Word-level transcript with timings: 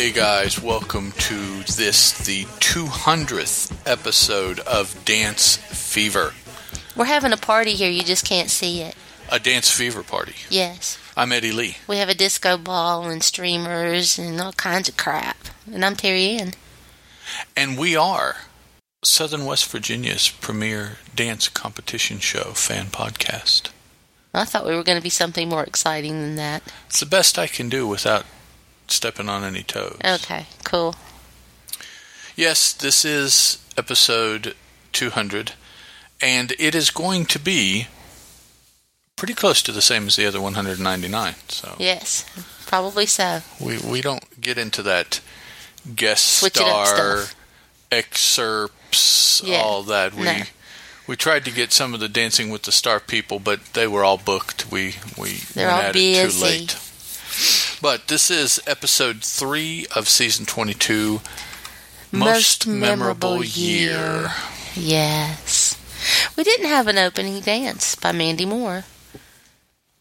Hey 0.00 0.12
guys, 0.12 0.58
welcome 0.58 1.12
to 1.12 1.62
this, 1.74 2.24
the 2.24 2.44
200th 2.44 3.86
episode 3.86 4.58
of 4.60 5.04
Dance 5.04 5.58
Fever, 5.58 6.32
We're 6.96 7.04
having 7.04 7.34
a 7.34 7.36
party 7.36 7.72
here, 7.72 7.90
you 7.90 8.02
just 8.02 8.24
can't 8.26 8.48
see 8.48 8.80
it. 8.80 8.94
a 9.30 9.38
Dance 9.38 9.70
Fever 9.70 10.02
party. 10.02 10.36
Yes. 10.48 10.96
I'm 11.18 11.32
Eddie 11.32 11.52
Lee. 11.52 11.76
We 11.86 11.98
have 11.98 12.08
a 12.08 12.14
disco 12.14 12.56
ball 12.56 13.10
and 13.10 13.22
streamers 13.22 14.18
and 14.18 14.40
all 14.40 14.52
kinds 14.52 14.88
of 14.88 14.96
crap. 14.96 15.36
And 15.70 15.84
I'm 15.84 15.96
Terry 15.96 16.30
Ann. 16.30 16.52
And 17.54 17.76
we 17.76 17.94
are 17.94 18.36
Southern 19.04 19.44
West 19.44 19.70
Virginia's 19.70 20.30
premier 20.30 20.96
dance 21.14 21.46
competition 21.50 22.20
show 22.20 22.52
fan 22.54 22.86
podcast. 22.86 23.68
I 24.32 24.46
thought 24.46 24.66
we 24.66 24.74
were 24.74 24.82
going 24.82 24.96
to 24.98 25.02
be 25.02 25.10
something 25.10 25.50
more 25.50 25.64
exciting 25.64 26.22
than 26.22 26.36
that. 26.36 26.62
It's 26.86 27.00
the 27.00 27.04
best 27.04 27.38
I 27.38 27.46
can 27.46 27.68
do 27.68 27.86
without 27.86 28.24
stepping 28.90 29.28
on 29.28 29.44
any 29.44 29.62
toes. 29.62 29.98
Okay, 30.04 30.46
cool. 30.64 30.94
Yes, 32.36 32.72
this 32.72 33.04
is 33.04 33.58
episode 33.76 34.54
200, 34.92 35.52
and 36.22 36.52
it 36.58 36.74
is 36.74 36.90
going 36.90 37.26
to 37.26 37.38
be 37.38 37.86
pretty 39.16 39.34
close 39.34 39.60
to 39.62 39.72
the 39.72 39.82
same 39.82 40.06
as 40.06 40.16
the 40.16 40.26
other 40.26 40.40
199. 40.40 41.34
So 41.48 41.74
Yes, 41.78 42.24
probably 42.66 43.06
so. 43.06 43.42
we 43.60 43.78
we 43.78 44.00
don't 44.00 44.40
get 44.40 44.56
into 44.58 44.82
that 44.82 45.20
guest 45.94 46.24
Switching 46.40 46.66
up 46.66 46.86
star 46.86 47.24
excerpts, 47.92 49.42
Yeah, 49.44 49.58
all 49.62 49.82
that. 49.84 50.14
We 50.14 50.24
no. 50.24 50.42
we 51.06 51.16
tried 51.16 51.44
to 51.44 51.50
get 51.50 51.72
some 51.72 51.92
of 51.94 52.00
the 52.00 52.08
Dancing 52.08 52.48
with 52.50 52.62
the 52.62 52.72
Star 52.72 53.00
people, 53.00 53.38
but 53.38 53.60
they 53.74 53.86
were 53.86 54.04
all 54.04 54.18
booked. 54.18 54.70
We 54.70 54.94
we 55.18 55.40
They're 55.54 55.66
went 55.68 55.78
all 55.78 55.88
at 55.90 55.96
it 55.96 56.14
too 56.16 56.22
busy. 56.26 56.42
late. 56.44 57.69
But 57.82 58.08
this 58.08 58.30
is 58.30 58.60
episode 58.66 59.22
three 59.22 59.86
of 59.94 60.08
season 60.08 60.44
22. 60.46 61.20
Most 62.12 62.66
memorable 62.66 63.42
year. 63.44 64.32
Yes. 64.74 65.76
We 66.36 66.44
didn't 66.44 66.66
have 66.66 66.88
an 66.88 66.98
opening 66.98 67.40
dance 67.40 67.94
by 67.94 68.12
Mandy 68.12 68.44
Moore. 68.44 68.84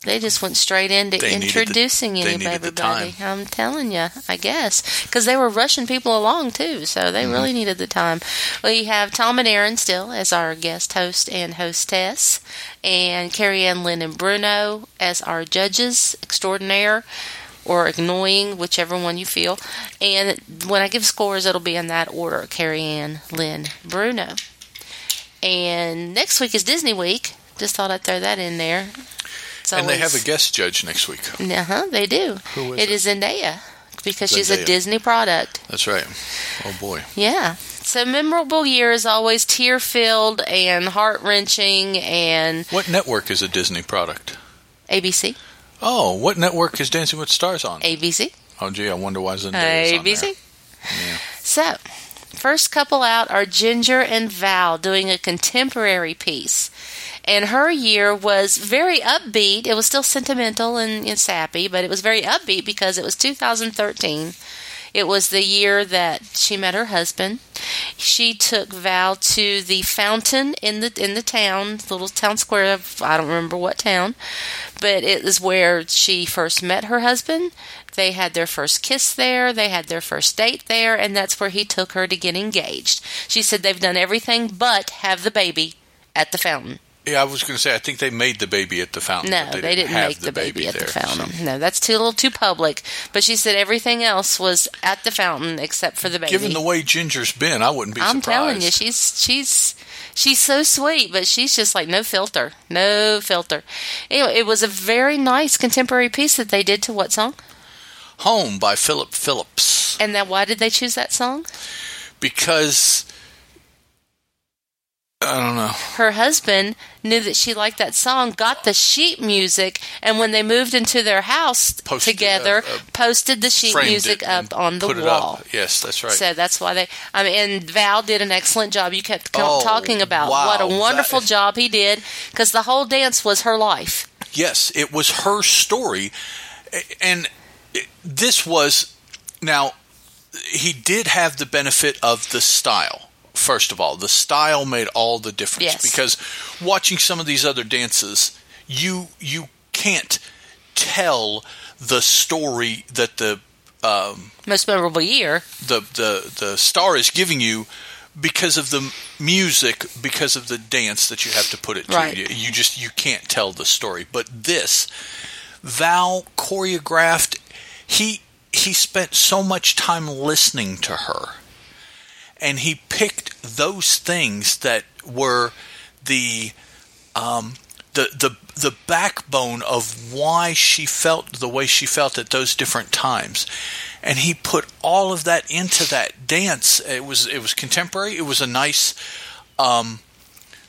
They 0.03 0.17
just 0.19 0.41
went 0.41 0.55
straight 0.55 0.91
into 0.91 1.17
They 1.17 1.29
the- 1.29 1.35
introducing 1.45 2.13
they 2.13 2.21
any- 2.21 2.37
needed 2.37 2.61
the 2.61 2.67
everybody. 2.67 3.11
time. 3.11 3.39
I'm 3.41 3.45
telling 3.45 3.91
you, 3.91 4.07
I 4.29 4.37
guess, 4.37 4.81
because 5.03 5.25
they 5.25 5.35
were 5.35 5.49
rushing 5.49 5.87
people 5.87 6.17
along 6.17 6.51
too, 6.51 6.85
so 6.85 7.11
they 7.11 7.23
Mm-hmm. 7.23 7.31
really 7.33 7.53
needed 7.53 7.77
the 7.77 7.87
time. 7.87 8.21
We 8.63 8.85
have 8.85 9.11
Tom 9.11 9.39
and 9.39 9.47
Erin 9.47 9.75
still 9.75 10.13
as 10.13 10.31
our 10.31 10.55
guest 10.55 10.93
host 10.93 11.29
and 11.29 11.55
hostess, 11.55 12.39
and 12.81 13.31
Carrie 13.33 13.65
Ann, 13.65 13.83
Len, 13.83 14.01
and 14.01 14.17
Bruno 14.17 14.87
as 15.01 15.21
our 15.21 15.43
judges 15.43 16.15
extraordinaire 16.23 17.03
or 17.69 17.87
annoying, 17.87 18.57
whichever 18.57 18.97
one 18.97 19.17
you 19.17 19.25
feel. 19.25 19.59
And 20.01 20.39
when 20.67 20.81
I 20.81 20.87
give 20.87 21.05
scores, 21.05 21.45
it'll 21.45 21.61
be 21.61 21.75
in 21.75 21.87
that 21.87 22.07
order: 22.13 22.47
Carrie 22.49 22.81
Ann, 22.81 23.19
Len, 23.31 23.67
Bruno. 23.85 24.33
And 25.41 26.13
next 26.13 26.39
week 26.41 26.53
is 26.53 26.63
Disney 26.63 26.93
Week. 26.93 27.33
Just 27.57 27.75
thought 27.75 27.91
I'd 27.91 28.01
throw 28.01 28.19
that 28.19 28.39
in 28.39 28.57
there. 28.57 28.87
It's 29.61 29.71
And 29.73 29.87
they 29.87 29.97
have 29.97 30.15
a 30.15 30.19
guest 30.19 30.53
judge 30.55 30.83
next 30.83 31.07
week. 31.07 31.21
uh 31.39 31.63
huh, 31.63 31.85
they 31.91 32.05
do. 32.05 32.37
Who 32.55 32.73
is 32.73 32.79
it 32.83 32.89
it? 32.89 32.91
is 32.91 33.05
Zendaya 33.05 33.59
because 34.03 34.29
she's 34.31 34.49
a 34.49 34.63
Disney 34.65 34.97
product. 34.99 35.61
That's 35.69 35.87
right. 35.87 36.05
Oh 36.65 36.75
boy. 36.79 37.03
Yeah. 37.15 37.55
So 37.55 38.05
memorable 38.05 38.65
year 38.65 38.91
is 38.91 39.05
always 39.05 39.45
tear 39.45 39.79
filled 39.79 40.41
and 40.47 40.85
heart 40.89 41.21
wrenching 41.21 41.97
and 41.97 42.65
What 42.67 42.87
network 42.89 43.29
is 43.31 43.41
a 43.41 43.47
Disney 43.47 43.81
product? 43.81 44.37
ABC. 44.89 45.35
Oh, 45.81 46.13
what 46.15 46.37
network 46.37 46.79
is 46.79 46.89
Dancing 46.89 47.19
with 47.19 47.29
Stars 47.29 47.63
on? 47.63 47.81
ABC. 47.81 48.33
Oh, 48.61 48.69
gee, 48.69 48.89
I 48.89 48.93
wonder 48.93 49.21
why 49.21 49.35
Zendaya's 49.35 49.93
on 49.93 50.05
ABC. 50.05 50.21
there. 50.21 51.19
So, 51.39 51.75
first 52.37 52.71
couple 52.71 53.01
out 53.03 53.31
are 53.31 53.45
Ginger 53.45 54.01
and 54.01 54.31
Val 54.31 54.77
doing 54.77 55.09
a 55.09 55.17
contemporary 55.17 56.13
piece. 56.13 56.69
And 57.23 57.45
her 57.45 57.69
year 57.71 58.13
was 58.13 58.57
very 58.57 58.99
upbeat. 58.99 59.67
It 59.67 59.75
was 59.75 59.85
still 59.85 60.03
sentimental 60.03 60.77
and, 60.77 61.07
and 61.07 61.17
sappy, 61.19 61.67
but 61.67 61.83
it 61.83 61.89
was 61.89 62.01
very 62.01 62.23
upbeat 62.23 62.65
because 62.65 62.97
it 62.97 63.03
was 63.05 63.15
2013. 63.15 64.33
It 64.93 65.07
was 65.07 65.29
the 65.29 65.43
year 65.43 65.85
that 65.85 66.23
she 66.33 66.57
met 66.57 66.73
her 66.73 66.85
husband. 66.85 67.39
She 67.97 68.33
took 68.33 68.69
Val 68.73 69.15
to 69.15 69.61
the 69.61 69.83
fountain 69.83 70.55
in 70.61 70.79
the 70.79 70.91
in 70.97 71.13
the 71.13 71.21
town, 71.21 71.77
little 71.89 72.07
town 72.07 72.37
square 72.37 72.73
of 72.73 72.99
I 73.01 73.17
don't 73.17 73.27
remember 73.27 73.57
what 73.57 73.77
town, 73.77 74.15
but 74.79 75.03
it 75.03 75.23
is 75.23 75.41
where 75.41 75.87
she 75.87 76.25
first 76.25 76.63
met 76.63 76.85
her 76.85 77.01
husband. 77.01 77.51
They 77.95 78.11
had 78.11 78.33
their 78.33 78.47
first 78.47 78.81
kiss 78.81 79.13
there, 79.13 79.51
they 79.51 79.69
had 79.69 79.85
their 79.85 80.01
first 80.01 80.37
date 80.37 80.65
there, 80.67 80.97
and 80.97 81.15
that's 81.15 81.39
where 81.39 81.49
he 81.49 81.65
took 81.65 81.93
her 81.93 82.07
to 82.07 82.15
get 82.15 82.35
engaged. 82.35 83.03
She 83.27 83.41
said 83.41 83.61
they've 83.61 83.79
done 83.79 83.97
everything 83.97 84.47
but 84.47 84.89
have 84.91 85.23
the 85.23 85.31
baby 85.31 85.75
at 86.15 86.31
the 86.31 86.37
fountain. 86.37 86.79
Yeah, 87.05 87.21
I 87.21 87.23
was 87.23 87.43
going 87.43 87.55
to 87.55 87.61
say 87.61 87.73
I 87.73 87.79
think 87.79 87.97
they 87.97 88.09
made 88.09 88.39
the 88.39 88.47
baby 88.47 88.81
at 88.81 88.93
the 88.93 89.01
fountain. 89.01 89.31
No, 89.31 89.47
but 89.51 89.61
they, 89.61 89.73
didn't 89.73 89.91
have 89.91 90.09
make 90.09 90.19
the 90.19 90.31
baby, 90.31 90.67
at 90.67 90.75
there, 90.75 90.85
the 90.85 90.91
fountain. 90.91 91.31
so. 91.31 91.43
No, 91.43 91.57
that's 91.57 91.79
too 91.79 91.93
little 91.93 92.13
too 92.13 92.29
public. 92.29 92.83
But 93.13 93.23
she 93.23 93.35
said 93.35 93.55
everything 93.55 94.03
else 94.03 94.39
was 94.39 94.67
at 94.83 95.03
the 95.03 95.11
fountain 95.11 95.59
except 95.59 95.97
for 95.97 96.09
the 96.09 96.19
baby. 96.19 96.31
Given 96.31 96.53
the 96.53 96.61
way 96.61 96.83
Ginger's 96.83 97.31
been, 97.31 97.63
I 97.63 97.71
wouldn't 97.71 97.95
be 97.95 98.01
I'm 98.01 98.21
surprised. 98.21 98.25
telling 98.27 98.61
you, 98.61 98.69
she's 98.69 99.19
she's 99.19 99.75
she's 100.19 100.39
so 100.39 100.63
sweet, 100.63 101.11
but 101.11 101.25
she's 101.25 101.55
just 101.55 101.73
like 101.73 101.87
no 101.87 102.03
filter, 102.03 102.51
no 102.69 103.19
filter. 103.21 103.63
Anyway, 104.11 104.33
it 104.39 104.45
was 104.45 104.61
a 104.63 104.67
very 104.67 105.17
nice 105.17 105.55
contemporary 105.57 106.09
piece 106.09 106.35
that 106.35 106.49
they 106.49 106.63
did 106.63 106.83
to 106.83 106.93
what 106.93 107.11
song? 107.13 107.33
Home 108.19 108.59
by 108.59 108.75
Philip 108.75 109.13
Phillips 109.13 109.97
And 110.01 110.13
then 110.13 110.27
why 110.27 110.43
did 110.45 110.59
they 110.59 110.69
choose 110.69 110.95
that 110.95 111.13
song? 111.13 111.45
because 112.19 113.05
I 115.29 115.39
don't 115.39 115.55
know. 115.55 115.67
Her 115.95 116.11
husband 116.11 116.75
knew 117.03 117.19
that 117.21 117.35
she 117.35 117.53
liked 117.53 117.77
that 117.77 117.93
song, 117.95 118.31
got 118.31 118.63
the 118.63 118.73
sheet 118.73 119.21
music, 119.21 119.79
and 120.01 120.17
when 120.19 120.31
they 120.31 120.41
moved 120.43 120.73
into 120.73 121.03
their 121.03 121.21
house 121.21 121.79
Posted, 121.81 122.13
together, 122.15 122.63
posted 122.93 123.41
the 123.41 123.49
sheet 123.49 123.75
music 123.75 124.27
up 124.27 124.55
on 124.57 124.79
the 124.79 124.87
wall. 124.87 125.41
Yes, 125.53 125.81
that's 125.81 126.03
right. 126.03 126.11
So 126.11 126.33
that's 126.33 126.59
why 126.59 126.73
they. 126.73 126.87
I 127.13 127.23
mean, 127.23 127.35
and 127.35 127.63
Val 127.69 128.01
did 128.01 128.21
an 128.21 128.31
excellent 128.31 128.73
job. 128.73 128.93
You 128.93 129.03
kept 129.03 129.29
Oh, 129.35 129.61
talking 129.63 130.01
about 130.01 130.29
wow, 130.31 130.47
what 130.47 130.61
a 130.61 130.67
wonderful 130.67 131.19
that- 131.19 131.29
job 131.29 131.55
he 131.55 131.67
did 131.69 132.01
because 132.31 132.51
the 132.51 132.63
whole 132.63 132.85
dance 132.85 133.23
was 133.23 133.41
her 133.41 133.57
life. 133.57 134.07
Yes, 134.33 134.71
it 134.75 134.91
was 134.91 135.21
her 135.21 135.41
story, 135.43 136.11
and 137.01 137.29
this 138.03 138.45
was 138.45 138.95
now 139.41 139.73
he 140.51 140.73
did 140.73 141.07
have 141.07 141.37
the 141.37 141.45
benefit 141.45 141.97
of 142.03 142.29
the 142.31 142.41
style. 142.41 143.08
First 143.33 143.71
of 143.71 143.79
all, 143.79 143.95
the 143.95 144.09
style 144.09 144.65
made 144.65 144.87
all 144.95 145.19
the 145.19 145.31
difference 145.31 145.63
Yes. 145.73 145.81
because 145.81 146.17
watching 146.61 146.97
some 146.97 147.19
of 147.19 147.25
these 147.25 147.45
other 147.45 147.63
dances, 147.63 148.37
you 148.67 149.07
you 149.19 149.47
can't 149.71 150.19
tell 150.75 151.43
the 151.79 152.01
story 152.01 152.85
that 152.93 153.17
the 153.17 153.39
um, 153.83 154.31
Most 154.45 154.67
memorable 154.67 155.01
year. 155.01 155.43
the 155.65 155.79
the 155.93 156.31
the 156.39 156.57
star 156.57 156.95
is 156.97 157.09
giving 157.09 157.39
you 157.41 157.65
because 158.19 158.57
of 158.57 158.69
the 158.71 158.91
music 159.19 159.85
because 160.01 160.35
of 160.35 160.47
the 160.47 160.57
dance 160.57 161.07
that 161.07 161.25
you 161.25 161.31
have 161.31 161.49
to 161.49 161.57
put 161.57 161.77
it 161.77 161.87
to 161.87 161.95
Right. 161.95 162.17
you, 162.17 162.25
you 162.29 162.51
just 162.51 162.81
you 162.81 162.89
can't 162.95 163.29
tell 163.29 163.53
the 163.53 163.63
story 163.65 164.05
but 164.11 164.27
this 164.43 164.87
val 165.63 166.25
choreographed 166.35 167.37
he 167.87 168.21
he 168.51 168.73
spent 168.73 169.13
so 169.15 169.41
much 169.43 169.75
time 169.75 170.07
listening 170.09 170.75
to 170.77 170.93
her 170.93 171.35
and 172.41 172.59
he 172.59 172.81
picked 172.89 173.41
those 173.57 173.97
things 173.97 174.57
that 174.59 174.83
were 175.05 175.51
the 176.05 176.51
um 177.15 177.55
the 177.93 178.07
the 178.17 178.37
the 178.59 178.75
backbone 178.87 179.61
of 179.63 180.13
why 180.13 180.53
she 180.53 180.85
felt 180.85 181.39
the 181.39 181.47
way 181.47 181.65
she 181.65 181.85
felt 181.85 182.17
at 182.17 182.29
those 182.29 182.55
different 182.55 182.91
times. 182.91 183.45
And 184.01 184.19
he 184.19 184.33
put 184.33 184.65
all 184.81 185.11
of 185.11 185.25
that 185.25 185.49
into 185.51 185.89
that 185.89 186.27
dance. 186.27 186.79
It 186.81 187.05
was 187.05 187.27
it 187.27 187.41
was 187.41 187.53
contemporary. 187.53 188.17
It 188.17 188.25
was 188.25 188.41
a 188.41 188.47
nice 188.47 188.93
um 189.57 189.99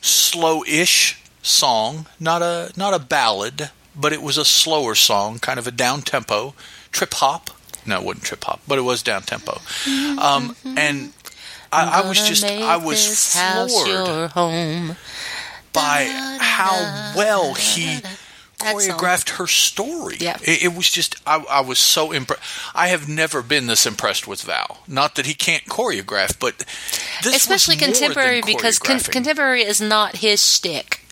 slow-ish 0.01 1.21
song 1.41 2.05
not 2.19 2.41
a 2.41 2.71
not 2.75 2.93
a 2.93 2.99
ballad 2.99 3.69
but 3.95 4.13
it 4.13 4.21
was 4.21 4.37
a 4.37 4.45
slower 4.45 4.95
song 4.95 5.39
kind 5.39 5.57
of 5.59 5.67
a 5.67 5.71
down 5.71 6.01
tempo 6.01 6.53
trip 6.91 7.13
hop? 7.15 7.49
No 7.85 7.97
it 7.97 8.05
wasn't 8.05 8.23
trip 8.25 8.43
hop 8.43 8.61
but 8.67 8.77
it 8.77 8.81
was 8.81 9.01
down 9.01 9.21
tempo 9.23 9.59
um 10.19 10.55
and 10.77 11.13
I, 11.71 12.01
I 12.03 12.07
was 12.07 12.17
just, 12.27 12.43
I 12.43 12.77
was 12.77 13.33
floored 13.33 14.97
by 15.73 16.37
how 16.39 17.13
well 17.15 17.53
he 17.53 18.01
choreographed 18.59 19.37
her 19.37 19.47
story. 19.47 20.17
Yeah. 20.19 20.37
It, 20.43 20.63
it 20.63 20.75
was 20.75 20.89
just, 20.89 21.15
I, 21.25 21.43
I 21.49 21.61
was 21.61 21.79
so 21.79 22.11
impressed. 22.11 22.41
I 22.75 22.87
have 22.87 23.07
never 23.09 23.41
been 23.41 23.67
this 23.67 23.85
impressed 23.85 24.27
with 24.27 24.41
Val. 24.43 24.79
Not 24.87 25.15
that 25.15 25.25
he 25.25 25.33
can't 25.33 25.65
choreograph, 25.65 26.39
but 26.39 26.59
this 27.23 27.35
Especially 27.35 27.75
contemporary 27.75 28.41
because 28.41 28.79
con- 28.79 28.99
contemporary 28.99 29.63
is 29.63 29.81
not 29.81 30.17
his 30.17 30.45
shtick. 30.45 31.05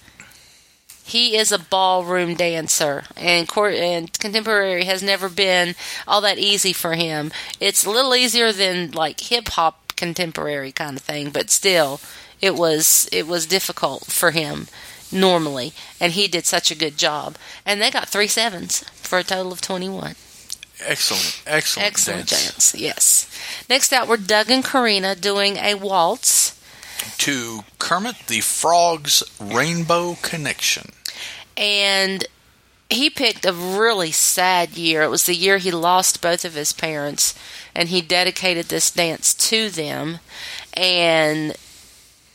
He 1.03 1.35
is 1.37 1.51
a 1.51 1.57
ballroom 1.57 2.35
dancer, 2.35 3.05
and 3.17 3.47
cor- 3.47 3.71
and 3.71 4.13
contemporary 4.19 4.85
has 4.85 5.01
never 5.01 5.27
been 5.27 5.73
all 6.07 6.21
that 6.21 6.37
easy 6.37 6.71
for 6.71 6.93
him. 6.93 7.31
It's 7.59 7.83
a 7.83 7.89
little 7.89 8.13
easier 8.13 8.51
than 8.51 8.91
like 8.91 9.19
hip 9.19 9.47
hop 9.47 9.88
contemporary 9.99 10.71
kind 10.71 10.97
of 10.97 11.03
thing, 11.03 11.29
but 11.29 11.51
still, 11.51 11.99
it 12.41 12.55
was 12.55 13.07
it 13.11 13.27
was 13.27 13.45
difficult 13.45 14.05
for 14.05 14.31
him 14.31 14.67
normally, 15.11 15.73
and 15.99 16.13
he 16.13 16.27
did 16.27 16.45
such 16.45 16.71
a 16.71 16.75
good 16.75 16.97
job. 16.97 17.35
And 17.65 17.79
they 17.81 17.91
got 17.91 18.09
three 18.09 18.27
sevens 18.27 18.79
for 18.95 19.19
a 19.19 19.23
total 19.23 19.51
of 19.51 19.61
twenty 19.61 19.89
one. 19.89 20.15
Excellent, 20.85 21.43
excellent, 21.45 21.87
Excellent 21.87 22.27
dance. 22.29 22.71
dance, 22.71 22.75
yes. 22.75 23.27
Next 23.69 23.91
out 23.91 24.07
were 24.07 24.15
Doug 24.17 24.49
and 24.49 24.63
Karina 24.63 25.13
doing 25.15 25.57
a 25.57 25.75
waltz. 25.75 26.55
To 27.19 27.61
Kermit 27.79 28.15
the 28.27 28.39
Frog's 28.41 29.23
Rainbow 29.39 30.17
Connection. 30.21 30.91
and 31.57 32.25
he 32.89 33.09
picked 33.09 33.45
a 33.45 33.53
really 33.53 34.11
sad 34.11 34.75
year. 34.77 35.03
It 35.03 35.09
was 35.09 35.25
the 35.25 35.35
year 35.35 35.59
he 35.59 35.71
lost 35.71 36.21
both 36.21 36.43
of 36.43 36.55
his 36.55 36.73
parents, 36.73 37.35
and 37.75 37.89
he 37.89 38.01
dedicated 38.01 38.65
this 38.65 38.89
dance 38.89 39.33
to 39.49 39.69
them. 39.69 40.19
And 40.73 41.55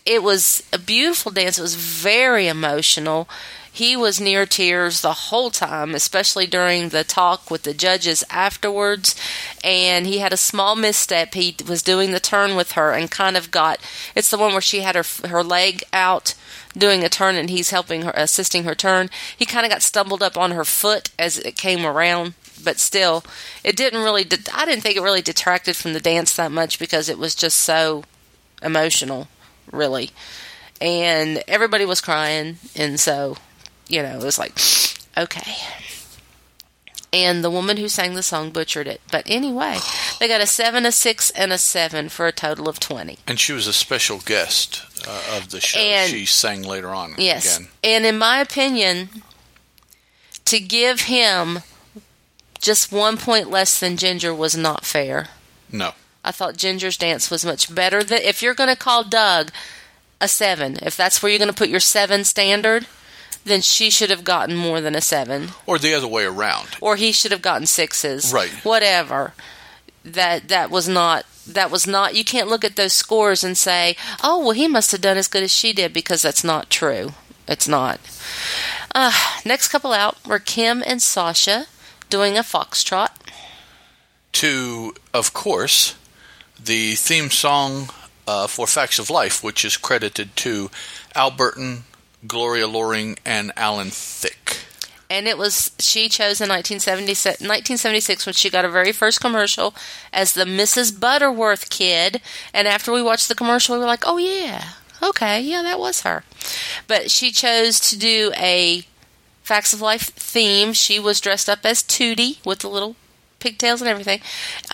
it 0.06 0.22
was 0.22 0.62
a 0.72 0.78
beautiful 0.78 1.32
dance. 1.32 1.58
It 1.58 1.62
was 1.62 1.74
very 1.74 2.46
emotional. 2.46 3.28
He 3.74 3.96
was 3.96 4.20
near 4.20 4.46
tears 4.46 5.00
the 5.00 5.12
whole 5.12 5.50
time, 5.50 5.96
especially 5.96 6.46
during 6.46 6.90
the 6.90 7.02
talk 7.02 7.50
with 7.50 7.64
the 7.64 7.74
judges 7.74 8.22
afterwards. 8.30 9.16
And 9.64 10.06
he 10.06 10.18
had 10.18 10.32
a 10.32 10.36
small 10.36 10.76
misstep. 10.76 11.34
He 11.34 11.56
was 11.66 11.82
doing 11.82 12.12
the 12.12 12.20
turn 12.20 12.54
with 12.54 12.72
her 12.72 12.92
and 12.92 13.10
kind 13.10 13.36
of 13.36 13.50
got 13.50 13.80
it's 14.14 14.30
the 14.30 14.38
one 14.38 14.52
where 14.52 14.60
she 14.60 14.82
had 14.82 14.94
her 14.94 15.02
her 15.28 15.42
leg 15.42 15.82
out 15.92 16.36
doing 16.78 17.02
a 17.02 17.08
turn 17.08 17.34
and 17.34 17.50
he's 17.50 17.70
helping 17.70 18.02
her 18.02 18.12
assisting 18.14 18.62
her 18.62 18.76
turn. 18.76 19.10
He 19.36 19.44
kind 19.44 19.66
of 19.66 19.72
got 19.72 19.82
stumbled 19.82 20.22
up 20.22 20.38
on 20.38 20.52
her 20.52 20.64
foot 20.64 21.10
as 21.18 21.40
it 21.40 21.56
came 21.56 21.84
around, 21.84 22.34
but 22.62 22.78
still 22.78 23.24
it 23.64 23.76
didn't 23.76 24.04
really 24.04 24.22
de- 24.22 24.54
I 24.54 24.66
didn't 24.66 24.82
think 24.82 24.96
it 24.96 25.02
really 25.02 25.20
detracted 25.20 25.74
from 25.74 25.94
the 25.94 26.00
dance 26.00 26.36
that 26.36 26.52
much 26.52 26.78
because 26.78 27.08
it 27.08 27.18
was 27.18 27.34
just 27.34 27.58
so 27.58 28.04
emotional, 28.62 29.26
really. 29.72 30.10
And 30.80 31.42
everybody 31.48 31.84
was 31.84 32.00
crying 32.00 32.58
and 32.76 33.00
so, 33.00 33.36
you 33.88 34.02
know, 34.02 34.19
it 34.19 34.25
was 34.25 34.38
like 34.38 34.58
okay. 35.16 35.52
And 37.12 37.44
the 37.44 37.50
woman 37.50 37.76
who 37.76 37.88
sang 37.88 38.14
the 38.14 38.25
song 38.25 38.50
butchered 38.50 38.88
it. 38.88 39.00
But 39.12 39.22
anyway, 39.28 39.78
they 40.19 40.26
got 40.26 40.40
a 40.40 40.48
7, 40.48 40.84
a 40.84 40.90
6, 40.90 41.31
and 41.31 41.52
a 41.52 41.58
7 41.58 42.08
for 42.08 42.26
a 42.26 42.32
total 42.32 42.69
of 42.69 42.81
20. 42.81 43.20
And 43.28 43.38
she 43.38 43.52
was 43.52 43.69
a 43.69 43.72
special 43.72 44.19
guest 44.19 44.82
uh, 45.06 45.36
of 45.36 45.50
the 45.50 45.60
show. 45.60 45.78
And- 45.78 46.10
she 46.10 46.26
sang 46.26 46.62
later 46.62 46.88
on 46.88 47.14
Yes. 47.16 47.56
again. 47.56 47.69
And 47.84 48.04
in 48.04 48.19
my 48.19 48.40
opinion, 48.40 49.10
to 50.46 50.58
give 50.58 51.02
him 51.02 51.60
just 52.60 52.90
one 52.90 53.16
point 53.16 53.48
less 53.48 53.78
than 53.78 53.96
Ginger 53.96 54.34
was 54.34 54.56
not 54.56 54.84
fair. 54.84 55.28
No. 55.70 55.92
I 56.25 56.32
thought 56.32 56.56
Ginger's 56.56 56.96
dance 56.96 57.31
was 57.31 57.44
much 57.44 57.72
better. 57.72 58.02
Than, 58.02 58.22
if 58.22 58.42
you're 58.42 58.54
going 58.54 58.70
to 58.70 58.76
call 58.76 59.04
Doug 59.04 59.52
a 60.20 60.26
seven, 60.26 60.78
if 60.82 60.96
that's 60.96 61.22
where 61.22 61.31
you're 61.31 61.38
going 61.38 61.46
to 61.50 61.54
put 61.54 61.69
your 61.69 61.78
seven 61.78 62.25
standard, 62.25 62.86
then 63.44 63.61
she 63.61 63.91
should 63.91 64.11
have 64.11 64.25
gotten 64.25 64.56
more 64.56 64.81
than 64.81 64.94
a 64.94 65.00
seven, 65.00 65.50
Or 65.67 65.79
the 65.79 65.94
other 65.94 66.08
way 66.08 66.25
around. 66.25 66.69
or 66.81 66.96
he 66.96 67.12
should 67.12 67.31
have 67.32 67.43
gotten 67.43 67.67
sixes. 67.67 68.32
Right. 68.32 68.50
Whatever. 68.64 69.35
That 70.05 70.49
that 70.49 70.70
was 70.70 70.87
not 70.88 71.25
that 71.46 71.70
was 71.70 71.87
not. 71.87 72.14
You 72.14 72.25
can't 72.25 72.49
look 72.49 72.64
at 72.64 72.76
those 72.76 72.93
scores 72.94 73.43
and 73.44 73.56
say, 73.56 73.96
"Oh, 74.23 74.38
well, 74.38 74.52
he 74.52 74.67
must 74.69 74.93
have 74.93 75.00
done 75.02 75.17
as 75.19 75.29
good 75.29 75.43
as 75.43 75.52
she 75.52 75.73
did," 75.73 75.93
because 75.93 76.23
that's 76.23 76.44
not 76.44 76.69
true. 76.70 77.12
It's 77.46 77.69
not. 77.69 78.00
Uh, 78.94 79.12
next 79.44 79.69
couple 79.69 79.93
out 79.93 80.17
were 80.26 80.38
Kim 80.38 80.82
and 80.87 81.02
Sasha 81.02 81.67
doing 82.11 82.37
a 82.38 82.43
foxtrot. 82.43 83.11
To, 84.32 84.94
of 85.12 85.32
course, 85.32 85.94
the 86.62 86.94
theme 86.96 87.31
song 87.31 87.91
uh, 88.26 88.46
for 88.46 88.67
Facts 88.67 88.99
of 88.99 89.11
Life, 89.11 89.44
which 89.44 89.64
is 89.64 89.76
credited 89.76 90.35
to 90.37 90.70
Al 91.14 91.31
Burton, 91.31 91.85
Gloria 92.26 92.66
Loring, 92.66 93.18
and 93.24 93.52
Alan 93.56 93.90
Thicke. 93.90 94.58
and 95.10 95.28
it 95.28 95.36
was 95.38 95.70
she 95.78 96.08
chose 96.08 96.40
in 96.40 96.48
1976, 96.48 97.40
1976 97.40 98.26
when 98.26 98.32
she 98.32 98.50
got 98.50 98.64
her 98.64 98.70
very 98.70 98.92
first 98.92 99.20
commercial 99.20 99.74
as 100.12 100.32
the 100.32 100.44
Mrs. 100.44 100.98
Butterworth 100.98 101.68
kid. 101.70 102.20
And 102.52 102.66
after 102.66 102.92
we 102.92 103.02
watched 103.02 103.28
the 103.28 103.34
commercial, 103.34 103.74
we 103.74 103.80
were 103.80 103.86
like, 103.86 104.04
"Oh 104.06 104.16
yeah, 104.16 104.70
okay, 105.02 105.40
yeah, 105.40 105.62
that 105.62 105.78
was 105.78 106.00
her." 106.02 106.24
But 106.86 107.10
she 107.10 107.30
chose 107.30 107.78
to 107.90 107.98
do 107.98 108.32
a 108.36 108.86
Facts 109.42 109.72
of 109.74 109.80
Life 109.82 110.10
theme. 110.14 110.72
She 110.72 110.98
was 110.98 111.20
dressed 111.20 111.48
up 111.50 111.64
as 111.64 111.82
Tootie 111.82 112.44
with 112.46 112.60
the 112.60 112.68
little 112.70 112.96
pigtails 113.40 113.82
and 113.82 113.90
everything, 113.90 114.20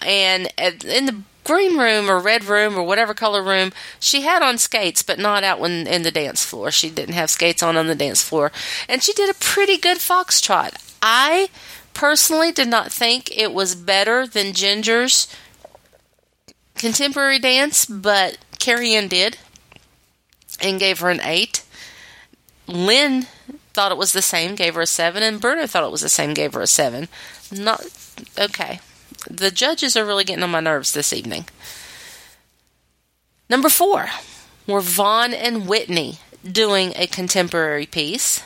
and 0.00 0.52
in 0.84 1.06
the 1.06 1.22
green 1.44 1.78
room 1.78 2.10
or 2.10 2.18
red 2.18 2.44
room 2.44 2.76
or 2.76 2.82
whatever 2.82 3.14
color 3.14 3.42
room 3.42 3.72
she 3.98 4.22
had 4.22 4.42
on 4.42 4.58
skates 4.58 5.02
but 5.02 5.18
not 5.18 5.44
out 5.44 5.60
when 5.60 5.86
in 5.86 6.02
the 6.02 6.10
dance 6.10 6.44
floor. 6.44 6.70
She 6.70 6.90
didn't 6.90 7.14
have 7.14 7.30
skates 7.30 7.62
on 7.62 7.76
on 7.76 7.86
the 7.86 7.94
dance 7.94 8.22
floor. 8.22 8.52
And 8.88 9.02
she 9.02 9.12
did 9.12 9.30
a 9.30 9.38
pretty 9.38 9.76
good 9.76 9.98
foxtrot. 9.98 10.74
I 11.02 11.48
personally 11.94 12.52
did 12.52 12.68
not 12.68 12.92
think 12.92 13.36
it 13.36 13.52
was 13.52 13.74
better 13.74 14.26
than 14.26 14.52
ginger's 14.52 15.34
contemporary 16.76 17.38
dance 17.38 17.84
but 17.84 18.38
carrie 18.58 18.94
ann 18.94 19.08
did 19.08 19.36
and 20.62 20.78
gave 20.78 21.00
her 21.00 21.10
an 21.10 21.20
eight. 21.22 21.64
Len 22.66 23.26
thought 23.72 23.92
it 23.92 23.98
was 23.98 24.12
the 24.12 24.22
same 24.22 24.54
gave 24.54 24.74
her 24.74 24.82
a 24.82 24.86
seven 24.86 25.22
and 25.22 25.40
bruno 25.40 25.66
thought 25.66 25.84
it 25.84 25.90
was 25.90 26.00
the 26.02 26.08
same 26.08 26.34
gave 26.34 26.54
her 26.54 26.62
a 26.62 26.66
seven. 26.66 27.08
Not 27.50 27.84
okay 28.38 28.80
the 29.30 29.50
judges 29.50 29.96
are 29.96 30.04
really 30.04 30.24
getting 30.24 30.42
on 30.42 30.50
my 30.50 30.60
nerves 30.60 30.92
this 30.92 31.12
evening. 31.12 31.46
Number 33.48 33.68
four 33.68 34.08
were 34.66 34.80
Von 34.80 35.34
and 35.34 35.66
Witney 35.66 36.18
doing 36.44 36.92
a 36.96 37.06
contemporary 37.06 37.86
piece. 37.86 38.42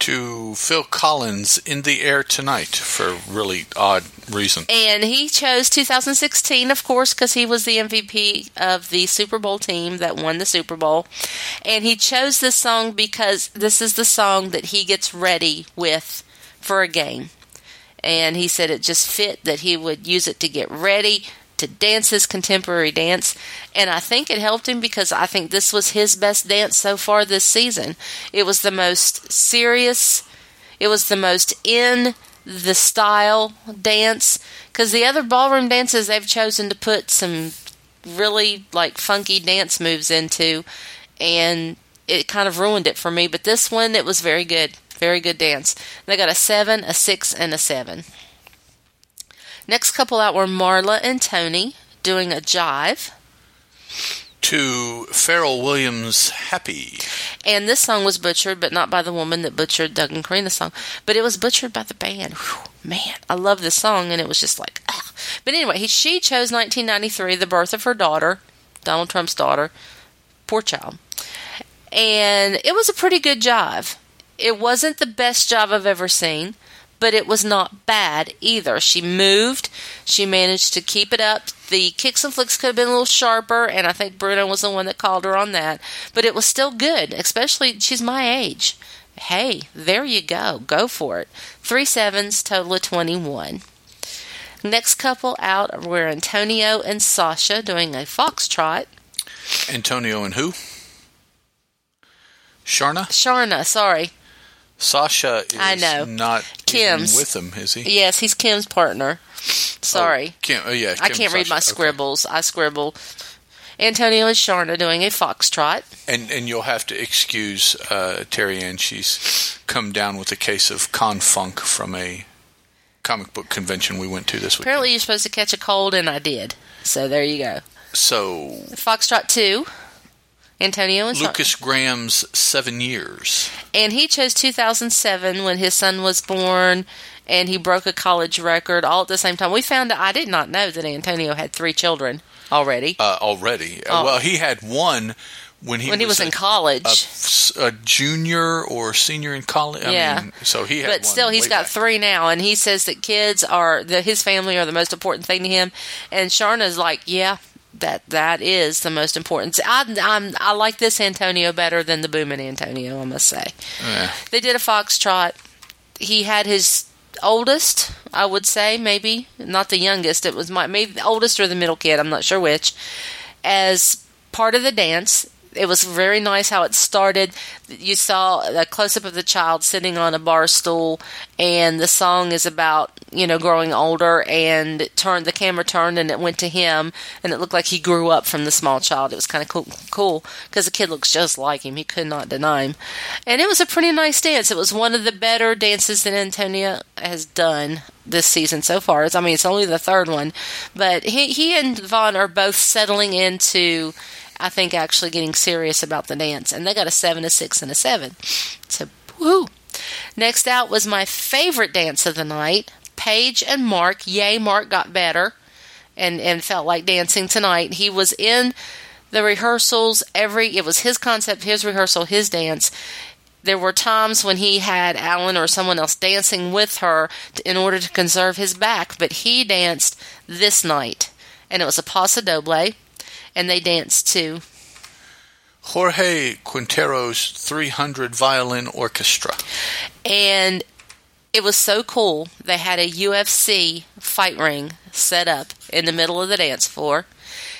To 0.00 0.54
Phil 0.54 0.84
Collins, 0.84 1.58
In 1.58 1.82
the 1.82 2.00
Air 2.00 2.22
Tonight, 2.22 2.74
for 2.74 3.18
really 3.28 3.66
odd 3.76 4.04
reason. 4.30 4.64
And 4.70 5.04
he 5.04 5.28
chose 5.28 5.68
2016, 5.68 6.70
of 6.70 6.82
course, 6.84 7.12
because 7.12 7.34
he 7.34 7.44
was 7.44 7.66
the 7.66 7.76
MVP 7.76 8.48
of 8.56 8.88
the 8.88 9.04
Super 9.06 9.38
Bowl 9.38 9.58
team 9.58 9.98
that 9.98 10.16
won 10.16 10.38
the 10.38 10.46
Super 10.46 10.76
Bowl. 10.76 11.06
And 11.66 11.84
he 11.84 11.96
chose 11.96 12.40
this 12.40 12.56
song 12.56 12.92
because 12.92 13.48
this 13.48 13.82
is 13.82 13.94
the 13.94 14.06
song 14.06 14.50
that 14.50 14.66
he 14.66 14.84
gets 14.84 15.12
ready 15.12 15.66
with 15.76 16.24
for 16.62 16.80
a 16.80 16.88
game. 16.88 17.28
And 18.02 18.36
he 18.36 18.48
said 18.48 18.70
it 18.70 18.82
just 18.82 19.10
fit 19.10 19.44
that 19.44 19.60
he 19.60 19.76
would 19.76 20.06
use 20.06 20.26
it 20.26 20.40
to 20.40 20.48
get 20.48 20.70
ready 20.70 21.24
to 21.58 21.66
dance 21.66 22.10
his 22.10 22.26
contemporary 22.26 22.90
dance. 22.90 23.34
And 23.74 23.90
I 23.90 24.00
think 24.00 24.30
it 24.30 24.38
helped 24.38 24.68
him 24.68 24.80
because 24.80 25.12
I 25.12 25.26
think 25.26 25.50
this 25.50 25.72
was 25.72 25.90
his 25.90 26.16
best 26.16 26.48
dance 26.48 26.78
so 26.78 26.96
far 26.96 27.24
this 27.24 27.44
season. 27.44 27.96
It 28.32 28.46
was 28.46 28.62
the 28.62 28.70
most 28.70 29.30
serious, 29.30 30.26
it 30.78 30.88
was 30.88 31.08
the 31.08 31.16
most 31.16 31.54
in 31.62 32.14
the 32.44 32.74
style 32.74 33.52
dance 33.80 34.38
because 34.72 34.92
the 34.92 35.04
other 35.04 35.22
ballroom 35.22 35.68
dances 35.68 36.06
they've 36.06 36.26
chosen 36.26 36.68
to 36.68 36.74
put 36.74 37.10
some 37.10 37.52
really 38.06 38.64
like 38.72 38.96
funky 38.96 39.38
dance 39.38 39.78
moves 39.78 40.10
into 40.10 40.64
and 41.20 41.76
it 42.08 42.26
kind 42.26 42.48
of 42.48 42.58
ruined 42.58 42.86
it 42.86 42.96
for 42.96 43.10
me 43.10 43.28
but 43.28 43.44
this 43.44 43.70
one 43.70 43.94
it 43.94 44.06
was 44.06 44.22
very 44.22 44.44
good 44.44 44.72
very 45.00 45.18
good 45.20 45.38
dance 45.38 45.74
they 46.06 46.16
got 46.16 46.28
a 46.28 46.34
seven 46.34 46.84
a 46.84 46.94
six 46.94 47.34
and 47.34 47.52
a 47.52 47.58
seven 47.58 48.04
next 49.66 49.92
couple 49.92 50.20
out 50.20 50.34
were 50.34 50.46
marla 50.46 51.00
and 51.02 51.20
tony 51.20 51.74
doing 52.02 52.32
a 52.32 52.36
jive 52.36 53.10
To 54.40 55.06
Pharrell 55.10 55.62
Williams' 55.62 56.30
Happy. 56.30 56.98
And 57.44 57.68
this 57.68 57.80
song 57.80 58.04
was 58.04 58.16
butchered, 58.18 58.58
but 58.58 58.72
not 58.72 58.88
by 58.88 59.02
the 59.02 59.12
woman 59.12 59.42
that 59.42 59.54
butchered 59.54 59.92
Doug 59.92 60.10
and 60.10 60.24
Karina's 60.24 60.54
song, 60.54 60.72
but 61.04 61.14
it 61.14 61.22
was 61.22 61.36
butchered 61.36 61.74
by 61.74 61.82
the 61.82 61.94
band. 61.94 62.34
Whew, 62.34 62.70
man, 62.82 63.16
I 63.28 63.34
love 63.34 63.60
this 63.60 63.74
song, 63.74 64.10
and 64.10 64.20
it 64.20 64.26
was 64.26 64.40
just 64.40 64.58
like, 64.58 64.80
ah. 64.88 65.12
But 65.44 65.52
anyway, 65.54 65.76
he, 65.78 65.86
she 65.86 66.20
chose 66.20 66.50
1993, 66.50 67.36
the 67.36 67.46
birth 67.46 67.74
of 67.74 67.84
her 67.84 67.92
daughter, 67.94 68.40
Donald 68.82 69.10
Trump's 69.10 69.34
daughter. 69.34 69.70
Poor 70.46 70.62
child. 70.62 70.98
And 71.92 72.56
it 72.64 72.74
was 72.74 72.88
a 72.88 72.94
pretty 72.94 73.18
good 73.18 73.40
jive. 73.42 73.96
It 74.40 74.58
wasn't 74.58 74.98
the 74.98 75.06
best 75.06 75.48
job 75.48 75.70
I've 75.70 75.86
ever 75.86 76.08
seen, 76.08 76.54
but 76.98 77.14
it 77.14 77.26
was 77.26 77.44
not 77.44 77.86
bad 77.86 78.34
either. 78.40 78.78
She 78.80 79.00
moved, 79.00 79.70
she 80.04 80.26
managed 80.26 80.74
to 80.74 80.80
keep 80.80 81.12
it 81.12 81.20
up. 81.20 81.48
The 81.68 81.90
kicks 81.92 82.24
and 82.24 82.32
flicks 82.32 82.56
could 82.56 82.68
have 82.68 82.76
been 82.76 82.88
a 82.88 82.90
little 82.90 83.04
sharper, 83.04 83.66
and 83.66 83.86
I 83.86 83.92
think 83.92 84.18
Bruno 84.18 84.46
was 84.46 84.60
the 84.60 84.70
one 84.70 84.86
that 84.86 84.98
called 84.98 85.24
her 85.24 85.36
on 85.36 85.52
that. 85.52 85.80
But 86.14 86.24
it 86.24 86.34
was 86.34 86.44
still 86.44 86.70
good, 86.70 87.12
especially 87.12 87.80
she's 87.80 88.02
my 88.02 88.28
age. 88.28 88.76
Hey, 89.18 89.62
there 89.74 90.04
you 90.04 90.22
go. 90.22 90.60
Go 90.66 90.88
for 90.88 91.20
it. 91.20 91.28
Three 91.62 91.84
sevens, 91.84 92.42
total 92.42 92.74
of 92.74 92.82
21. 92.82 93.60
Next 94.62 94.96
couple 94.96 95.36
out 95.38 95.86
were 95.86 96.06
Antonio 96.06 96.80
and 96.82 97.02
Sasha 97.02 97.62
doing 97.62 97.94
a 97.94 98.00
foxtrot. 98.00 98.86
Antonio 99.72 100.22
and 100.24 100.34
who? 100.34 100.52
Sharna? 102.64 103.06
Sharna, 103.08 103.64
sorry. 103.64 104.10
Sasha 104.80 105.44
is 105.52 105.56
I 105.58 105.74
know. 105.76 106.04
not 106.04 106.44
Kim's. 106.66 107.14
with 107.16 107.36
him, 107.36 107.52
is 107.56 107.74
he? 107.74 107.82
Yes, 107.98 108.18
he's 108.18 108.34
Kim's 108.34 108.66
partner. 108.66 109.20
Sorry. 109.36 110.30
Oh, 110.30 110.38
Kim, 110.42 110.62
oh, 110.66 110.72
yeah. 110.72 110.96
I 111.00 111.08
can't 111.10 111.32
read 111.32 111.46
Sasha. 111.46 111.50
my 111.50 111.56
Okay. 111.56 111.60
scribbles. 111.64 112.26
I 112.26 112.40
scribble. 112.40 112.94
Antonio 113.78 114.26
and 114.26 114.36
Sharna 114.36 114.76
doing 114.78 115.02
a 115.02 115.06
foxtrot. 115.06 115.82
And 116.06 116.30
and 116.30 116.46
you'll 116.48 116.62
have 116.62 116.84
to 116.88 117.00
excuse 117.00 117.74
uh, 117.90 118.24
Terry 118.30 118.58
Ann. 118.60 118.76
She's 118.76 119.58
come 119.66 119.92
down 119.92 120.16
with 120.18 120.30
a 120.32 120.36
case 120.36 120.70
of 120.70 120.92
confunk 120.92 121.60
from 121.60 121.94
a 121.94 122.24
comic 123.02 123.32
book 123.32 123.48
convention 123.48 123.96
we 123.98 124.06
went 124.06 124.26
to 124.28 124.38
this 124.38 124.58
week. 124.58 124.66
Apparently, 124.66 124.90
you're 124.90 125.00
supposed 125.00 125.22
to 125.24 125.30
catch 125.30 125.54
a 125.54 125.58
cold, 125.58 125.94
and 125.94 126.10
I 126.10 126.18
did. 126.18 126.54
So 126.82 127.08
there 127.08 127.22
you 127.24 127.38
go. 127.38 127.60
So 127.94 128.50
Foxtrot 128.72 129.28
2. 129.28 129.64
Antonio 130.60 131.08
and. 131.08 131.18
Lukas 131.20 131.54
Graham's 131.56 132.24
Seven 132.36 132.80
Years. 132.80 133.50
And 133.74 133.92
he 133.92 134.06
chose 134.06 134.34
2007 134.34 135.44
when 135.44 135.58
his 135.58 135.74
son 135.74 136.02
was 136.02 136.20
born, 136.20 136.84
and 137.26 137.48
he 137.48 137.56
broke 137.56 137.86
a 137.86 137.92
college 137.92 138.38
record 138.38 138.84
all 138.84 139.02
at 139.02 139.08
the 139.08 139.18
same 139.18 139.36
time. 139.36 139.52
We 139.52 139.62
found 139.62 139.92
out, 139.92 139.98
I 140.00 140.12
did 140.12 140.28
not 140.28 140.50
know 140.50 140.70
that 140.70 140.84
Antonio 140.84 141.34
had 141.34 141.52
three 141.52 141.72
children 141.72 142.20
already 142.52 142.96
Uh, 142.98 143.18
already. 143.20 143.82
Uh, 143.86 144.00
Oh. 144.00 144.04
well, 144.04 144.18
he 144.18 144.36
had 144.38 144.60
one 144.62 145.14
when 145.62 145.80
he 145.80 145.90
when 145.90 146.00
he 146.00 146.06
was 146.06 146.18
a, 146.20 146.24
in 146.24 146.30
college. 146.30 147.06
a, 147.56 147.66
a 147.66 147.72
junior 147.72 148.64
or 148.64 148.92
senior 148.94 149.34
in 149.34 149.42
college. 149.42 149.84
I 149.84 149.92
Yeah. 149.92 150.20
mean, 150.22 150.32
so 150.42 150.64
he 150.64 150.80
had 150.80 150.90
but 150.90 151.04
still, 151.06 151.28
he's 151.28 151.46
got 151.48 151.64
back. 151.64 151.66
three 151.70 151.98
now, 151.98 152.28
and 152.28 152.40
he 152.40 152.54
says 152.54 152.86
that 152.86 153.02
kids 153.02 153.44
are 153.44 153.84
the, 153.84 154.00
his 154.02 154.22
family 154.22 154.56
are 154.58 154.64
the 154.66 154.72
most 154.72 154.92
important 154.92 155.26
thing 155.26 155.42
to 155.44 155.48
him. 155.48 155.70
And 156.10 156.30
Sharna's 156.32 156.76
like, 156.78 157.02
yeah, 157.06 157.36
that 157.74 158.08
that 158.08 158.40
is 158.42 158.80
the 158.80 158.90
most 158.90 159.16
important. 159.16 159.58
I 159.64 159.84
I'm, 160.00 160.34
I 160.40 160.52
like 160.52 160.78
this 160.78 161.00
Antonio 161.00 161.52
better 161.52 161.82
than 161.82 162.00
the 162.00 162.08
booming 162.08 162.40
Antonio. 162.40 163.00
I 163.00 163.04
must 163.04 163.26
say. 163.26 163.52
Yeah. 163.82 164.12
They 164.30 164.40
did 164.40 164.56
a 164.56 164.60
foxtrot. 164.60 165.32
He 165.98 166.24
had 166.24 166.46
his 166.46 166.86
oldest, 167.22 167.92
I 168.12 168.26
would 168.26 168.46
say, 168.46 168.78
maybe 168.78 169.28
not 169.38 169.68
the 169.68 169.78
youngest. 169.78 170.26
It 170.26 170.34
was 170.34 170.50
my 170.50 170.66
maybe 170.66 170.92
the 170.92 171.04
oldest 171.04 171.38
or 171.40 171.46
the 171.46 171.54
middle 171.54 171.76
kid. 171.76 171.98
I'm 171.98 172.08
not 172.08 172.24
sure 172.24 172.40
which. 172.40 172.74
As 173.42 174.04
part 174.32 174.54
of 174.54 174.62
the 174.62 174.72
dance, 174.72 175.28
it 175.54 175.66
was 175.66 175.82
very 175.82 176.20
nice 176.20 176.50
how 176.50 176.62
it 176.62 176.74
started. 176.74 177.32
You 177.68 177.94
saw 177.94 178.40
a 178.40 178.64
close 178.64 178.96
up 178.96 179.04
of 179.04 179.14
the 179.14 179.22
child 179.22 179.64
sitting 179.64 179.98
on 179.98 180.14
a 180.14 180.18
bar 180.18 180.46
stool, 180.46 181.00
and 181.38 181.80
the 181.80 181.88
song 181.88 182.32
is 182.32 182.46
about 182.46 182.92
you 183.12 183.26
know 183.26 183.38
growing 183.38 183.72
older. 183.72 184.24
And 184.28 184.88
turned 184.96 185.26
the 185.26 185.32
camera 185.32 185.64
turned, 185.64 185.98
and 185.98 186.10
it 186.10 186.20
went 186.20 186.38
to 186.38 186.48
him, 186.48 186.92
and 187.22 187.32
it 187.32 187.38
looked 187.38 187.52
like 187.52 187.66
he 187.66 187.78
grew 187.78 188.08
up 188.08 188.26
from 188.26 188.44
the 188.44 188.50
small 188.50 188.80
child. 188.80 189.12
It 189.12 189.16
was 189.16 189.26
kind 189.26 189.42
of 189.42 189.48
cool, 189.48 189.66
cool 189.90 190.24
because 190.48 190.66
the 190.66 190.70
kid 190.70 190.88
looks 190.88 191.12
just 191.12 191.38
like 191.38 191.64
him. 191.64 191.76
He 191.76 191.84
could 191.84 192.06
not 192.06 192.28
deny 192.28 192.64
him, 192.64 192.74
and 193.26 193.40
it 193.40 193.48
was 193.48 193.60
a 193.60 193.66
pretty 193.66 193.92
nice 193.92 194.20
dance. 194.20 194.50
It 194.50 194.56
was 194.56 194.72
one 194.72 194.94
of 194.94 195.04
the 195.04 195.12
better 195.12 195.54
dances 195.54 196.04
that 196.04 196.12
Antonia 196.12 196.82
has 196.98 197.24
done 197.24 197.82
this 198.06 198.26
season 198.26 198.62
so 198.62 198.80
far. 198.80 199.04
It's, 199.04 199.14
I 199.14 199.20
mean, 199.20 199.34
it's 199.34 199.46
only 199.46 199.66
the 199.66 199.78
third 199.78 200.08
one, 200.08 200.32
but 200.74 201.04
he 201.04 201.28
he 201.32 201.58
and 201.58 201.78
Von 201.78 202.16
are 202.16 202.28
both 202.28 202.56
settling 202.56 203.12
into. 203.14 203.92
I 204.40 204.48
think 204.48 204.74
actually 204.74 205.10
getting 205.10 205.34
serious 205.34 205.82
about 205.82 206.06
the 206.06 206.16
dance, 206.16 206.52
and 206.52 206.66
they 206.66 206.74
got 206.74 206.86
a 206.86 206.90
seven, 206.90 207.24
a 207.24 207.30
six, 207.30 207.62
and 207.62 207.70
a 207.70 207.74
seven. 207.74 208.16
So, 208.68 208.86
woo! 209.18 209.46
Next 210.16 210.48
out 210.48 210.70
was 210.70 210.86
my 210.86 211.04
favorite 211.04 211.72
dance 211.72 212.06
of 212.06 212.14
the 212.14 212.24
night, 212.24 212.72
Paige 212.96 213.42
and 213.46 213.64
Mark. 213.64 214.06
Yay, 214.06 214.38
Mark 214.38 214.68
got 214.68 214.92
better, 214.92 215.34
and 215.96 216.20
and 216.20 216.42
felt 216.42 216.66
like 216.66 216.86
dancing 216.86 217.28
tonight. 217.28 217.74
He 217.74 217.90
was 217.90 218.12
in 218.18 218.54
the 219.10 219.22
rehearsals. 219.22 220.02
Every 220.14 220.56
it 220.56 220.64
was 220.64 220.80
his 220.80 220.98
concept, 220.98 221.44
his 221.44 221.64
rehearsal, 221.64 222.06
his 222.06 222.28
dance. 222.28 222.70
There 223.42 223.58
were 223.58 223.72
times 223.72 224.22
when 224.22 224.36
he 224.36 224.58
had 224.58 224.96
Alan 224.96 225.36
or 225.36 225.46
someone 225.46 225.78
else 225.78 225.94
dancing 225.94 226.52
with 226.52 226.78
her 226.78 227.08
to, 227.36 227.48
in 227.48 227.56
order 227.56 227.78
to 227.78 227.90
conserve 227.90 228.36
his 228.36 228.52
back, 228.52 228.98
but 228.98 229.12
he 229.12 229.44
danced 229.44 229.98
this 230.26 230.62
night, 230.62 231.10
and 231.50 231.62
it 231.62 231.64
was 231.64 231.78
a 231.78 231.82
paso 231.82 232.20
doble 232.20 232.72
and 233.34 233.48
they 233.48 233.60
danced 233.60 234.08
to 234.12 234.40
Jorge 235.62 236.36
Quintero's 236.44 237.32
300 237.32 238.14
Violin 238.14 238.66
Orchestra. 238.68 239.34
and 240.04 240.62
it 241.32 241.44
was 241.44 241.54
so 241.56 241.84
cool. 241.84 242.28
They 242.44 242.58
had 242.58 242.80
a 242.80 242.90
UFC 242.90 243.84
fight 244.00 244.36
ring 244.36 244.72
set 244.90 245.28
up 245.28 245.48
in 245.72 245.84
the 245.84 245.92
middle 245.92 246.20
of 246.20 246.28
the 246.28 246.36
dance 246.36 246.66
floor. 246.66 247.06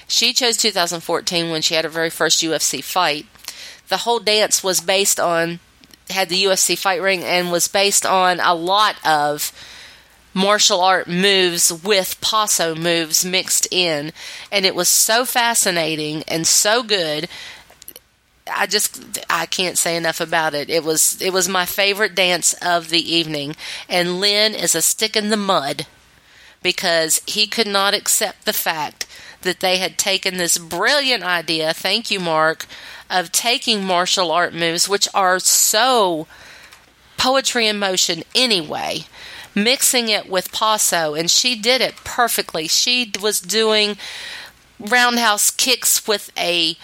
She 0.09 0.33
chose 0.33 0.57
2014 0.57 1.51
when 1.51 1.63
she 1.63 1.75
had 1.75 1.85
her 1.85 1.91
very 1.91 2.11
first 2.11 2.43
UFC 2.43 2.83
fight. 2.83 3.27
The 3.89 3.99
whole 3.99 4.19
dance 4.19 4.65
was 4.65 4.81
based 4.81 5.21
on 5.21 5.61
had 6.09 6.29
the 6.29 6.43
UFC 6.43 6.77
fight 6.77 7.01
ring 7.01 7.23
and 7.23 7.53
was 7.53 7.69
based 7.69 8.05
on 8.05 8.41
a 8.41 8.55
lot 8.55 8.97
of 9.07 9.53
martial 10.35 10.81
art 10.81 11.09
moves 11.09 11.73
with 11.73 12.21
paso 12.21 12.75
moves 12.75 13.25
mixed 13.25 13.67
in. 13.71 14.13
And 14.51 14.65
it 14.65 14.75
was 14.75 14.89
so 14.89 15.25
fascinating 15.25 16.23
and 16.29 16.47
so 16.47 16.83
good. 16.83 17.29
I 18.53 18.67
just 18.67 19.25
I 19.29 19.47
can't 19.47 19.79
say 19.79 19.97
enough 19.97 20.21
about 20.21 20.55
it. 20.55 20.71
It 20.71 20.85
was 20.85 21.21
it 21.21 21.33
was 21.33 21.49
my 21.49 21.67
favorite 21.67 22.15
dance 22.15 22.55
of 22.63 22.91
the 22.91 23.15
evening. 23.15 23.55
And 23.89 24.21
Len 24.21 24.55
is 24.55 24.75
a 24.75 24.83
stick 24.83 25.17
in 25.17 25.31
the 25.31 25.37
mud 25.37 25.87
because 26.63 27.21
he 27.27 27.47
could 27.47 27.67
not 27.67 27.95
accept 27.95 28.45
the 28.45 28.53
fact 28.53 29.07
that 29.43 29.61
they 29.61 29.79
had 29.79 29.97
taken 29.97 30.37
this 30.37 30.59
brilliant 30.59 31.23
idea, 31.23 31.73
thank 31.73 32.11
you 32.11 32.21
Mark, 32.21 32.67
of 33.09 33.33
taking 33.33 33.83
martial 33.85 34.31
art 34.31 34.53
moves 34.53 34.89
which 34.89 35.09
are 35.15 35.39
so 35.39 36.27
poetry 37.17 37.67
in 37.67 37.79
motion 37.79 38.23
anyway 38.35 39.05
mixing 39.55 40.09
it 40.09 40.29
with 40.29 40.53
paso 40.53 41.15
and 41.15 41.31
she 41.31 41.55
did 41.55 41.81
it 41.81 41.97
perfectly. 42.05 42.69
She 42.69 43.11
was 43.21 43.41
doing 43.41 43.97
roundhouse 44.79 45.51
kicks 45.51 46.07
with 46.07 46.31
a 46.39 46.77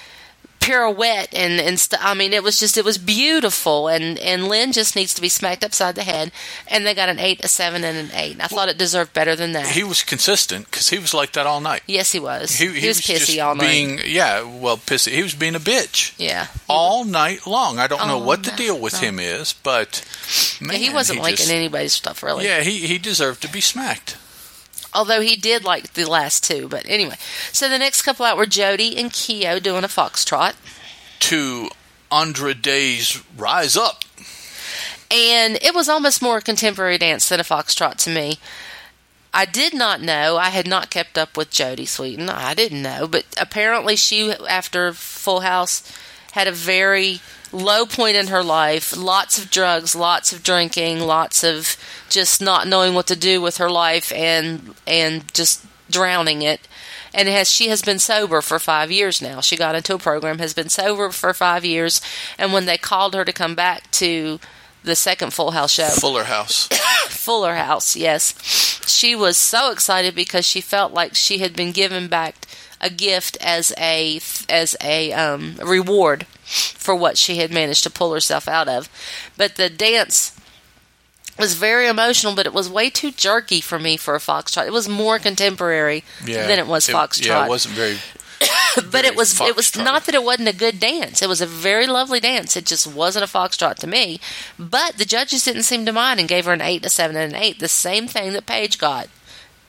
pirouette 0.66 1.32
and 1.32 1.60
and 1.60 1.78
st- 1.78 2.04
I 2.04 2.14
mean 2.14 2.32
it 2.32 2.42
was 2.42 2.58
just 2.58 2.76
it 2.76 2.84
was 2.84 2.98
beautiful. 2.98 3.88
And 3.88 4.18
and 4.18 4.48
Len 4.48 4.72
just 4.72 4.96
needs 4.96 5.14
to 5.14 5.20
be 5.20 5.28
smacked 5.28 5.64
upside 5.64 5.94
the 5.94 6.02
head. 6.02 6.32
And 6.66 6.86
they 6.86 6.94
got 6.94 7.08
an 7.08 7.18
8 7.18 7.44
a 7.44 7.48
7 7.48 7.84
and 7.84 7.96
an 7.96 8.10
8 8.14 8.32
And 8.32 8.42
I 8.42 8.46
thought 8.46 8.68
it 8.68 8.78
deserved 8.78 9.12
better 9.12 9.36
than 9.36 9.52
that. 9.52 9.68
He 9.68 9.84
was 9.84 10.02
consistent 10.02 10.66
because 10.66 10.88
he 10.88 10.98
was 10.98 11.14
like 11.14 11.32
that 11.32 11.46
all 11.46 11.60
night. 11.60 11.82
yes 11.86 12.12
he 12.12 12.20
was. 12.20 12.56
He, 12.56 12.66
he, 12.68 12.88
was, 12.88 13.00
pissy 13.00 13.18
just 13.18 13.38
all 13.38 13.54
night. 13.54 13.66
being, 13.66 14.00
Yeah, 14.04 14.42
well, 14.42 14.76
pissy. 14.76 15.12
He 15.12 15.22
was 15.22 15.34
being 15.34 15.54
a 15.54 15.60
bitch 15.60 16.14
yeah. 16.18 16.48
all 16.68 17.04
night 17.04 17.46
long. 17.46 17.78
I 17.78 17.86
don't 17.86 18.06
know 18.06 18.18
what 18.18 18.44
the 18.44 18.52
deal 18.52 18.78
with 18.78 19.00
him 19.00 19.18
is, 19.18 19.52
but 19.52 20.04
man, 20.60 20.72
Yeah, 20.72 20.88
he 20.88 20.90
wasn't 20.92 21.20
liking 21.20 21.36
just, 21.36 21.50
anybody's 21.50 21.94
stuff 21.94 22.22
really. 22.22 22.44
Yeah, 22.44 22.60
he, 22.60 22.86
he 22.86 22.98
deserved 22.98 23.42
to 23.42 23.48
be 23.48 23.60
smacked. 23.60 24.16
Although 24.96 25.20
he 25.20 25.36
did 25.36 25.64
like 25.64 25.92
the 25.92 26.04
last 26.08 26.42
two 26.44 26.68
but 26.68 26.84
anyway 26.88 27.16
so 27.52 27.68
the 27.68 27.78
next 27.78 28.02
couple 28.02 28.24
out 28.26 28.36
were 28.36 28.46
Jodie 28.46 28.98
and 28.98 29.12
Keo 29.12 29.58
doing 29.60 29.84
a 29.84 29.88
foxtrot 29.88 30.54
To 31.20 31.68
Andra 32.10 32.54
Day's 32.54 33.22
Rise 33.36 33.76
Up. 33.76 34.04
and 35.10 35.58
it 35.62 35.74
was 35.74 35.88
almost 35.88 36.22
more 36.22 36.38
a 36.38 36.42
contemporary 36.42 36.98
dance 36.98 37.28
than 37.28 37.40
a 37.40 37.44
foxtrot 37.44 37.96
to 38.04 38.10
me. 38.10 38.38
I 39.34 39.44
did 39.44 39.74
not 39.74 40.00
know. 40.00 40.36
I 40.38 40.48
had 40.48 40.66
not 40.66 40.88
kept 40.90 41.18
up 41.18 41.36
with 41.36 41.50
Jodie 41.50 41.86
Sweetin. 41.86 42.30
I 42.30 42.54
didn't 42.54 42.80
know, 42.80 43.06
but 43.06 43.26
apparently 43.38 43.94
she, 43.94 44.32
after 44.32 44.94
Full 44.94 45.40
House, 45.40 45.82
had 46.32 46.46
a 46.48 46.52
very 46.52 47.20
low 47.56 47.86
point 47.86 48.16
in 48.16 48.28
her 48.28 48.42
life. 48.42 48.96
Lots 48.96 49.38
of 49.42 49.50
drugs, 49.50 49.96
lots 49.96 50.32
of 50.32 50.42
drinking, 50.42 51.00
lots 51.00 51.42
of 51.42 51.76
just 52.08 52.40
not 52.40 52.68
knowing 52.68 52.94
what 52.94 53.06
to 53.08 53.16
do 53.16 53.40
with 53.40 53.56
her 53.56 53.70
life, 53.70 54.12
and 54.12 54.74
and 54.86 55.32
just 55.34 55.64
drowning 55.90 56.42
it. 56.42 56.68
And 57.14 57.28
has 57.28 57.50
she 57.50 57.68
has 57.68 57.82
been 57.82 57.98
sober 57.98 58.40
for 58.42 58.58
five 58.58 58.92
years 58.92 59.22
now. 59.22 59.40
She 59.40 59.56
got 59.56 59.74
into 59.74 59.94
a 59.94 59.98
program, 59.98 60.38
has 60.38 60.54
been 60.54 60.68
sober 60.68 61.10
for 61.10 61.32
five 61.32 61.64
years, 61.64 62.00
and 62.38 62.52
when 62.52 62.66
they 62.66 62.76
called 62.76 63.14
her 63.14 63.24
to 63.24 63.32
come 63.32 63.54
back 63.54 63.90
to 63.92 64.38
the 64.84 64.94
second 64.94 65.32
Full 65.32 65.50
House 65.50 65.72
show, 65.72 65.88
Fuller 65.88 66.24
House. 66.24 66.68
Fuller 67.08 67.54
House, 67.56 67.96
yes. 67.96 68.34
She 68.86 69.16
was 69.16 69.36
so 69.36 69.72
excited 69.72 70.14
because 70.14 70.46
she 70.46 70.60
felt 70.60 70.92
like 70.92 71.14
she 71.14 71.38
had 71.38 71.56
been 71.56 71.72
given 71.72 72.06
back 72.06 72.46
a 72.80 72.90
gift 72.90 73.36
as 73.40 73.72
a 73.78 74.20
as 74.48 74.76
a 74.82 75.12
um, 75.12 75.56
reward 75.62 76.26
for 76.44 76.94
what 76.94 77.18
she 77.18 77.38
had 77.38 77.52
managed 77.52 77.82
to 77.84 77.90
pull 77.90 78.12
herself 78.12 78.46
out 78.48 78.68
of. 78.68 78.88
But 79.36 79.56
the 79.56 79.68
dance 79.68 80.38
was 81.38 81.54
very 81.54 81.86
emotional, 81.86 82.34
but 82.34 82.46
it 82.46 82.52
was 82.54 82.70
way 82.70 82.90
too 82.90 83.10
jerky 83.10 83.60
for 83.60 83.78
me 83.78 83.96
for 83.96 84.14
a 84.14 84.18
foxtrot. 84.18 84.66
It 84.66 84.72
was 84.72 84.88
more 84.88 85.18
contemporary 85.18 86.04
Yeah, 86.24 86.46
than 86.46 86.58
it 86.58 86.66
was 86.66 86.86
foxtrot 86.86 87.26
Yeah, 87.26 87.44
it 87.44 87.48
wasn't 87.48 87.74
very. 87.74 87.96
but 88.76 88.84
very 88.84 89.06
it 89.08 89.16
was 89.16 89.40
it 89.40 89.56
was 89.56 89.74
not 89.76 90.04
that 90.04 90.14
it 90.14 90.22
wasn't 90.22 90.48
a 90.48 90.54
good 90.54 90.78
dance. 90.78 91.22
It 91.22 91.28
was 91.28 91.40
a 91.40 91.46
very 91.46 91.86
lovely 91.86 92.20
dance. 92.20 92.56
It 92.56 92.66
just 92.66 92.86
wasn't 92.86 93.24
a 93.24 93.28
foxtrot 93.28 93.76
to 93.76 93.86
me. 93.86 94.20
But 94.58 94.98
the 94.98 95.04
judges 95.04 95.44
didn't 95.44 95.62
seem 95.64 95.86
to 95.86 95.92
mind 95.92 96.20
and 96.20 96.28
gave 96.28 96.44
her 96.44 96.52
an 96.52 96.60
eight, 96.60 96.84
a 96.84 96.90
seven, 96.90 97.16
and 97.16 97.34
an 97.34 97.42
eight. 97.42 97.58
The 97.58 97.68
same 97.68 98.06
thing 98.06 98.32
that 98.32 98.46
Paige 98.46 98.78
got. 98.78 99.08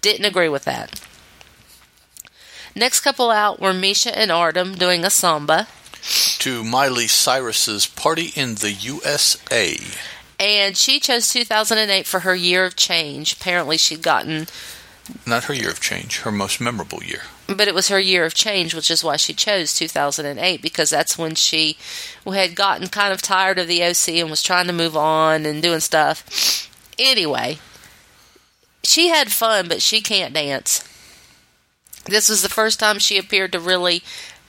Didn't 0.01 0.25
agree 0.25 0.49
with 0.49 0.65
that. 0.65 1.01
Next 2.77 2.99
couple 2.99 3.31
out 3.31 3.59
were 3.59 3.73
Mischa 3.73 4.11
and 4.13 4.31
Artem 4.31 4.75
doing 4.75 5.03
a 5.03 5.09
samba. 5.09 5.67
to 6.37 6.63
Miley 6.63 7.07
Cyrus's 7.07 7.87
Party 7.87 8.31
in 8.35 8.55
the 8.55 8.71
USA. 8.71 9.77
And 10.39 10.77
she 10.77 10.99
chose 10.99 11.27
2008 11.33 12.05
for 12.05 12.19
her 12.19 12.35
year 12.35 12.65
of 12.65 12.75
change. 12.75 13.33
Apparently, 13.33 13.77
she'd 13.77 14.03
gotten, 14.03 14.45
Not 15.25 15.45
her 15.45 15.55
year 15.55 15.71
of 15.71 15.81
change, 15.81 16.19
her 16.19 16.31
most 16.31 16.61
memorable 16.61 17.01
year. 17.03 17.23
but 17.47 17.67
it 17.67 17.73
was 17.73 17.87
her 17.87 17.99
year 17.99 18.23
of 18.25 18.35
change, 18.35 18.75
which 18.75 18.91
is 18.91 19.03
why 19.03 19.15
she 19.15 19.33
chose 19.33 19.73
2008 19.73 20.61
because 20.61 20.91
that's 20.91 21.17
when 21.17 21.33
she 21.33 21.77
had 22.25 22.53
gotten 22.55 22.89
kind 22.89 23.11
of 23.11 23.23
tired 23.23 23.57
of 23.57 23.67
the 23.67 23.83
OC 23.83 24.09
and 24.19 24.29
was 24.29 24.43
trying 24.43 24.67
to 24.67 24.73
move 24.73 24.95
on 24.95 25.47
and 25.47 25.63
doing 25.63 25.79
stuff. 25.79 26.69
Anyway, 26.99 27.57
she 28.83 29.07
had 29.07 29.31
fun, 29.31 29.67
but 29.67 29.81
she 29.81 29.99
can't 30.01 30.33
dance. 30.35 30.83
This 32.07 32.29
was 32.29 32.41
the 32.41 32.49
first 32.49 32.79
time 32.79 32.99
she 32.99 33.17
appeared 33.17 33.51
to 33.51 33.59
really 33.59 34.01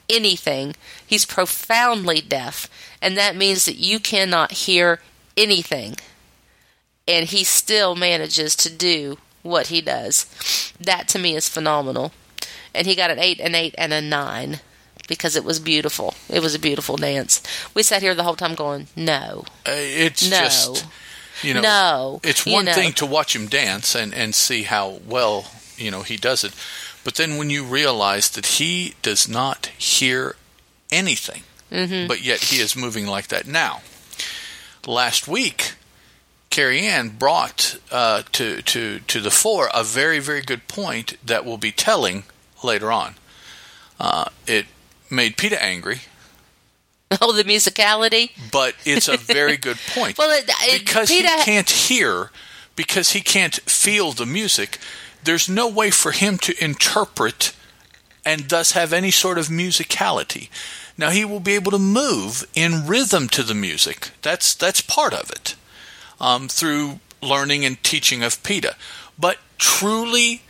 anything, 0.09 0.77
he's 1.05 1.25
profoundly 1.25 2.21
deaf, 2.21 2.69
and 3.03 3.17
that 3.17 3.35
means 3.37 3.65
that 3.65 3.77
you 3.77 3.99
cannot 3.99 4.53
hear 4.53 5.01
anything. 5.37 5.97
And 7.09 7.27
he 7.27 7.43
still 7.43 7.97
manages 7.97 8.55
to 8.57 8.71
do 8.71 9.19
what 9.43 9.69
he 9.69 9.81
does. 9.81 10.27
That 10.81 11.09
to 11.09 11.19
me 11.19 11.35
is 11.37 11.49
phenomenal 11.49 12.13
and 12.77 12.87
he 12.87 12.95
got 12.95 13.11
an 13.11 13.19
eight, 13.19 13.41
an 13.41 13.55
eight, 13.55 13.75
and 13.79 13.93
a 13.93 14.03
nine 14.03 14.61
because 15.09 15.37
it 15.37 15.45
was 15.45 15.59
beautiful. 15.61 16.15
It 16.29 16.41
was 16.41 16.55
a 16.55 16.59
beautiful 16.59 16.97
dance. 16.97 17.43
We 17.75 17.83
sat 17.83 18.03
here 18.03 18.15
the 18.15 18.23
whole 18.25 18.37
time 18.37 18.55
going, 18.55 18.89
no, 18.97 19.45
Uh, 19.67 19.73
It's 19.75 20.29
no, 20.29 20.37
just 20.39 20.87
you 21.43 21.53
know 21.55 21.61
no. 21.61 22.21
it's 22.23 22.47
you 22.47 22.53
one 22.55 22.65
know. 22.65 22.73
thing 22.73 22.93
to 22.95 23.05
watch 23.07 23.37
him 23.37 23.47
dance 23.47 23.95
and 23.95 24.15
and 24.15 24.35
see 24.35 24.63
how 24.63 25.01
well 25.07 25.45
you 25.77 25.91
know 25.91 26.01
he 26.03 26.17
does 26.17 26.43
it 26.45 26.55
but 27.05 27.17
then 27.17 27.37
when 27.37 27.51
you 27.51 27.63
realize 27.63 28.31
that 28.31 28.47
he 28.59 28.95
does 29.03 29.29
not 29.29 29.67
hear 29.79 30.35
anything 30.91 31.43
Mm-hmm. 31.71 32.07
but 32.07 32.23
yet 32.23 32.41
he 32.45 32.57
is 32.63 32.75
moving 32.77 33.07
like 33.07 33.27
that 33.29 33.47
now 33.47 33.83
last 34.87 35.29
week 35.29 35.75
Carrie 36.49 36.87
Ann 36.87 37.11
brought 37.11 37.77
uh, 37.91 38.23
to 38.33 38.63
to 38.63 39.01
to 39.01 39.21
the 39.21 39.31
fore 39.31 39.69
a 39.75 39.85
very 39.85 40.21
very 40.21 40.41
good 40.43 40.69
point 40.69 41.19
that 41.27 41.45
will 41.45 41.59
be 41.59 41.73
telling 41.73 42.23
later 42.63 42.91
on. 42.91 43.17
Uh, 44.01 44.27
it 44.47 44.67
made 45.11 45.37
Peta 45.37 45.63
angry, 45.63 46.01
Oh, 47.21 47.33
the 47.33 47.45
musicality. 47.45 48.31
but 48.51 48.75
it's 48.85 49.09
a 49.09 49.17
very 49.35 49.57
good 49.57 49.79
point. 49.95 50.19
Well, 50.19 50.31
it, 50.31 50.49
it, 50.63 50.85
because 50.85 51.09
Peta, 51.09 51.29
he 51.29 51.45
can't 51.45 51.71
hear, 51.71 52.31
because 52.75 53.11
he 53.11 53.21
can't 53.21 53.55
feel 53.55 54.13
the 54.13 54.27
music, 54.27 54.79
there's 55.25 55.49
no 55.49 55.69
way 55.69 55.91
for 55.91 56.13
him 56.13 56.39
to 56.39 56.55
interpret 56.65 57.53
and 58.25 58.49
thus 58.49 58.73
have 58.73 58.93
any 58.93 59.11
sort 59.13 59.39
of 59.39 59.47
musicality. 59.47 60.49
Now 60.99 61.11
he 61.11 61.25
will 61.25 61.41
be 61.41 61.55
able 61.55 61.71
to 61.73 61.79
move 61.79 62.45
in 62.55 62.87
rhythm 62.87 63.29
to 63.29 63.43
the 63.43 63.55
music. 63.55 64.11
That's 64.23 64.55
that's 64.55 64.81
part 64.81 65.13
of 65.15 65.31
it 65.31 65.55
um, 66.21 66.49
through 66.49 67.01
learning 67.23 67.65
and 67.65 67.81
teaching 67.83 68.23
of 68.25 68.43
Peta. 68.43 68.75
But 69.19 69.39
truly 69.59 70.43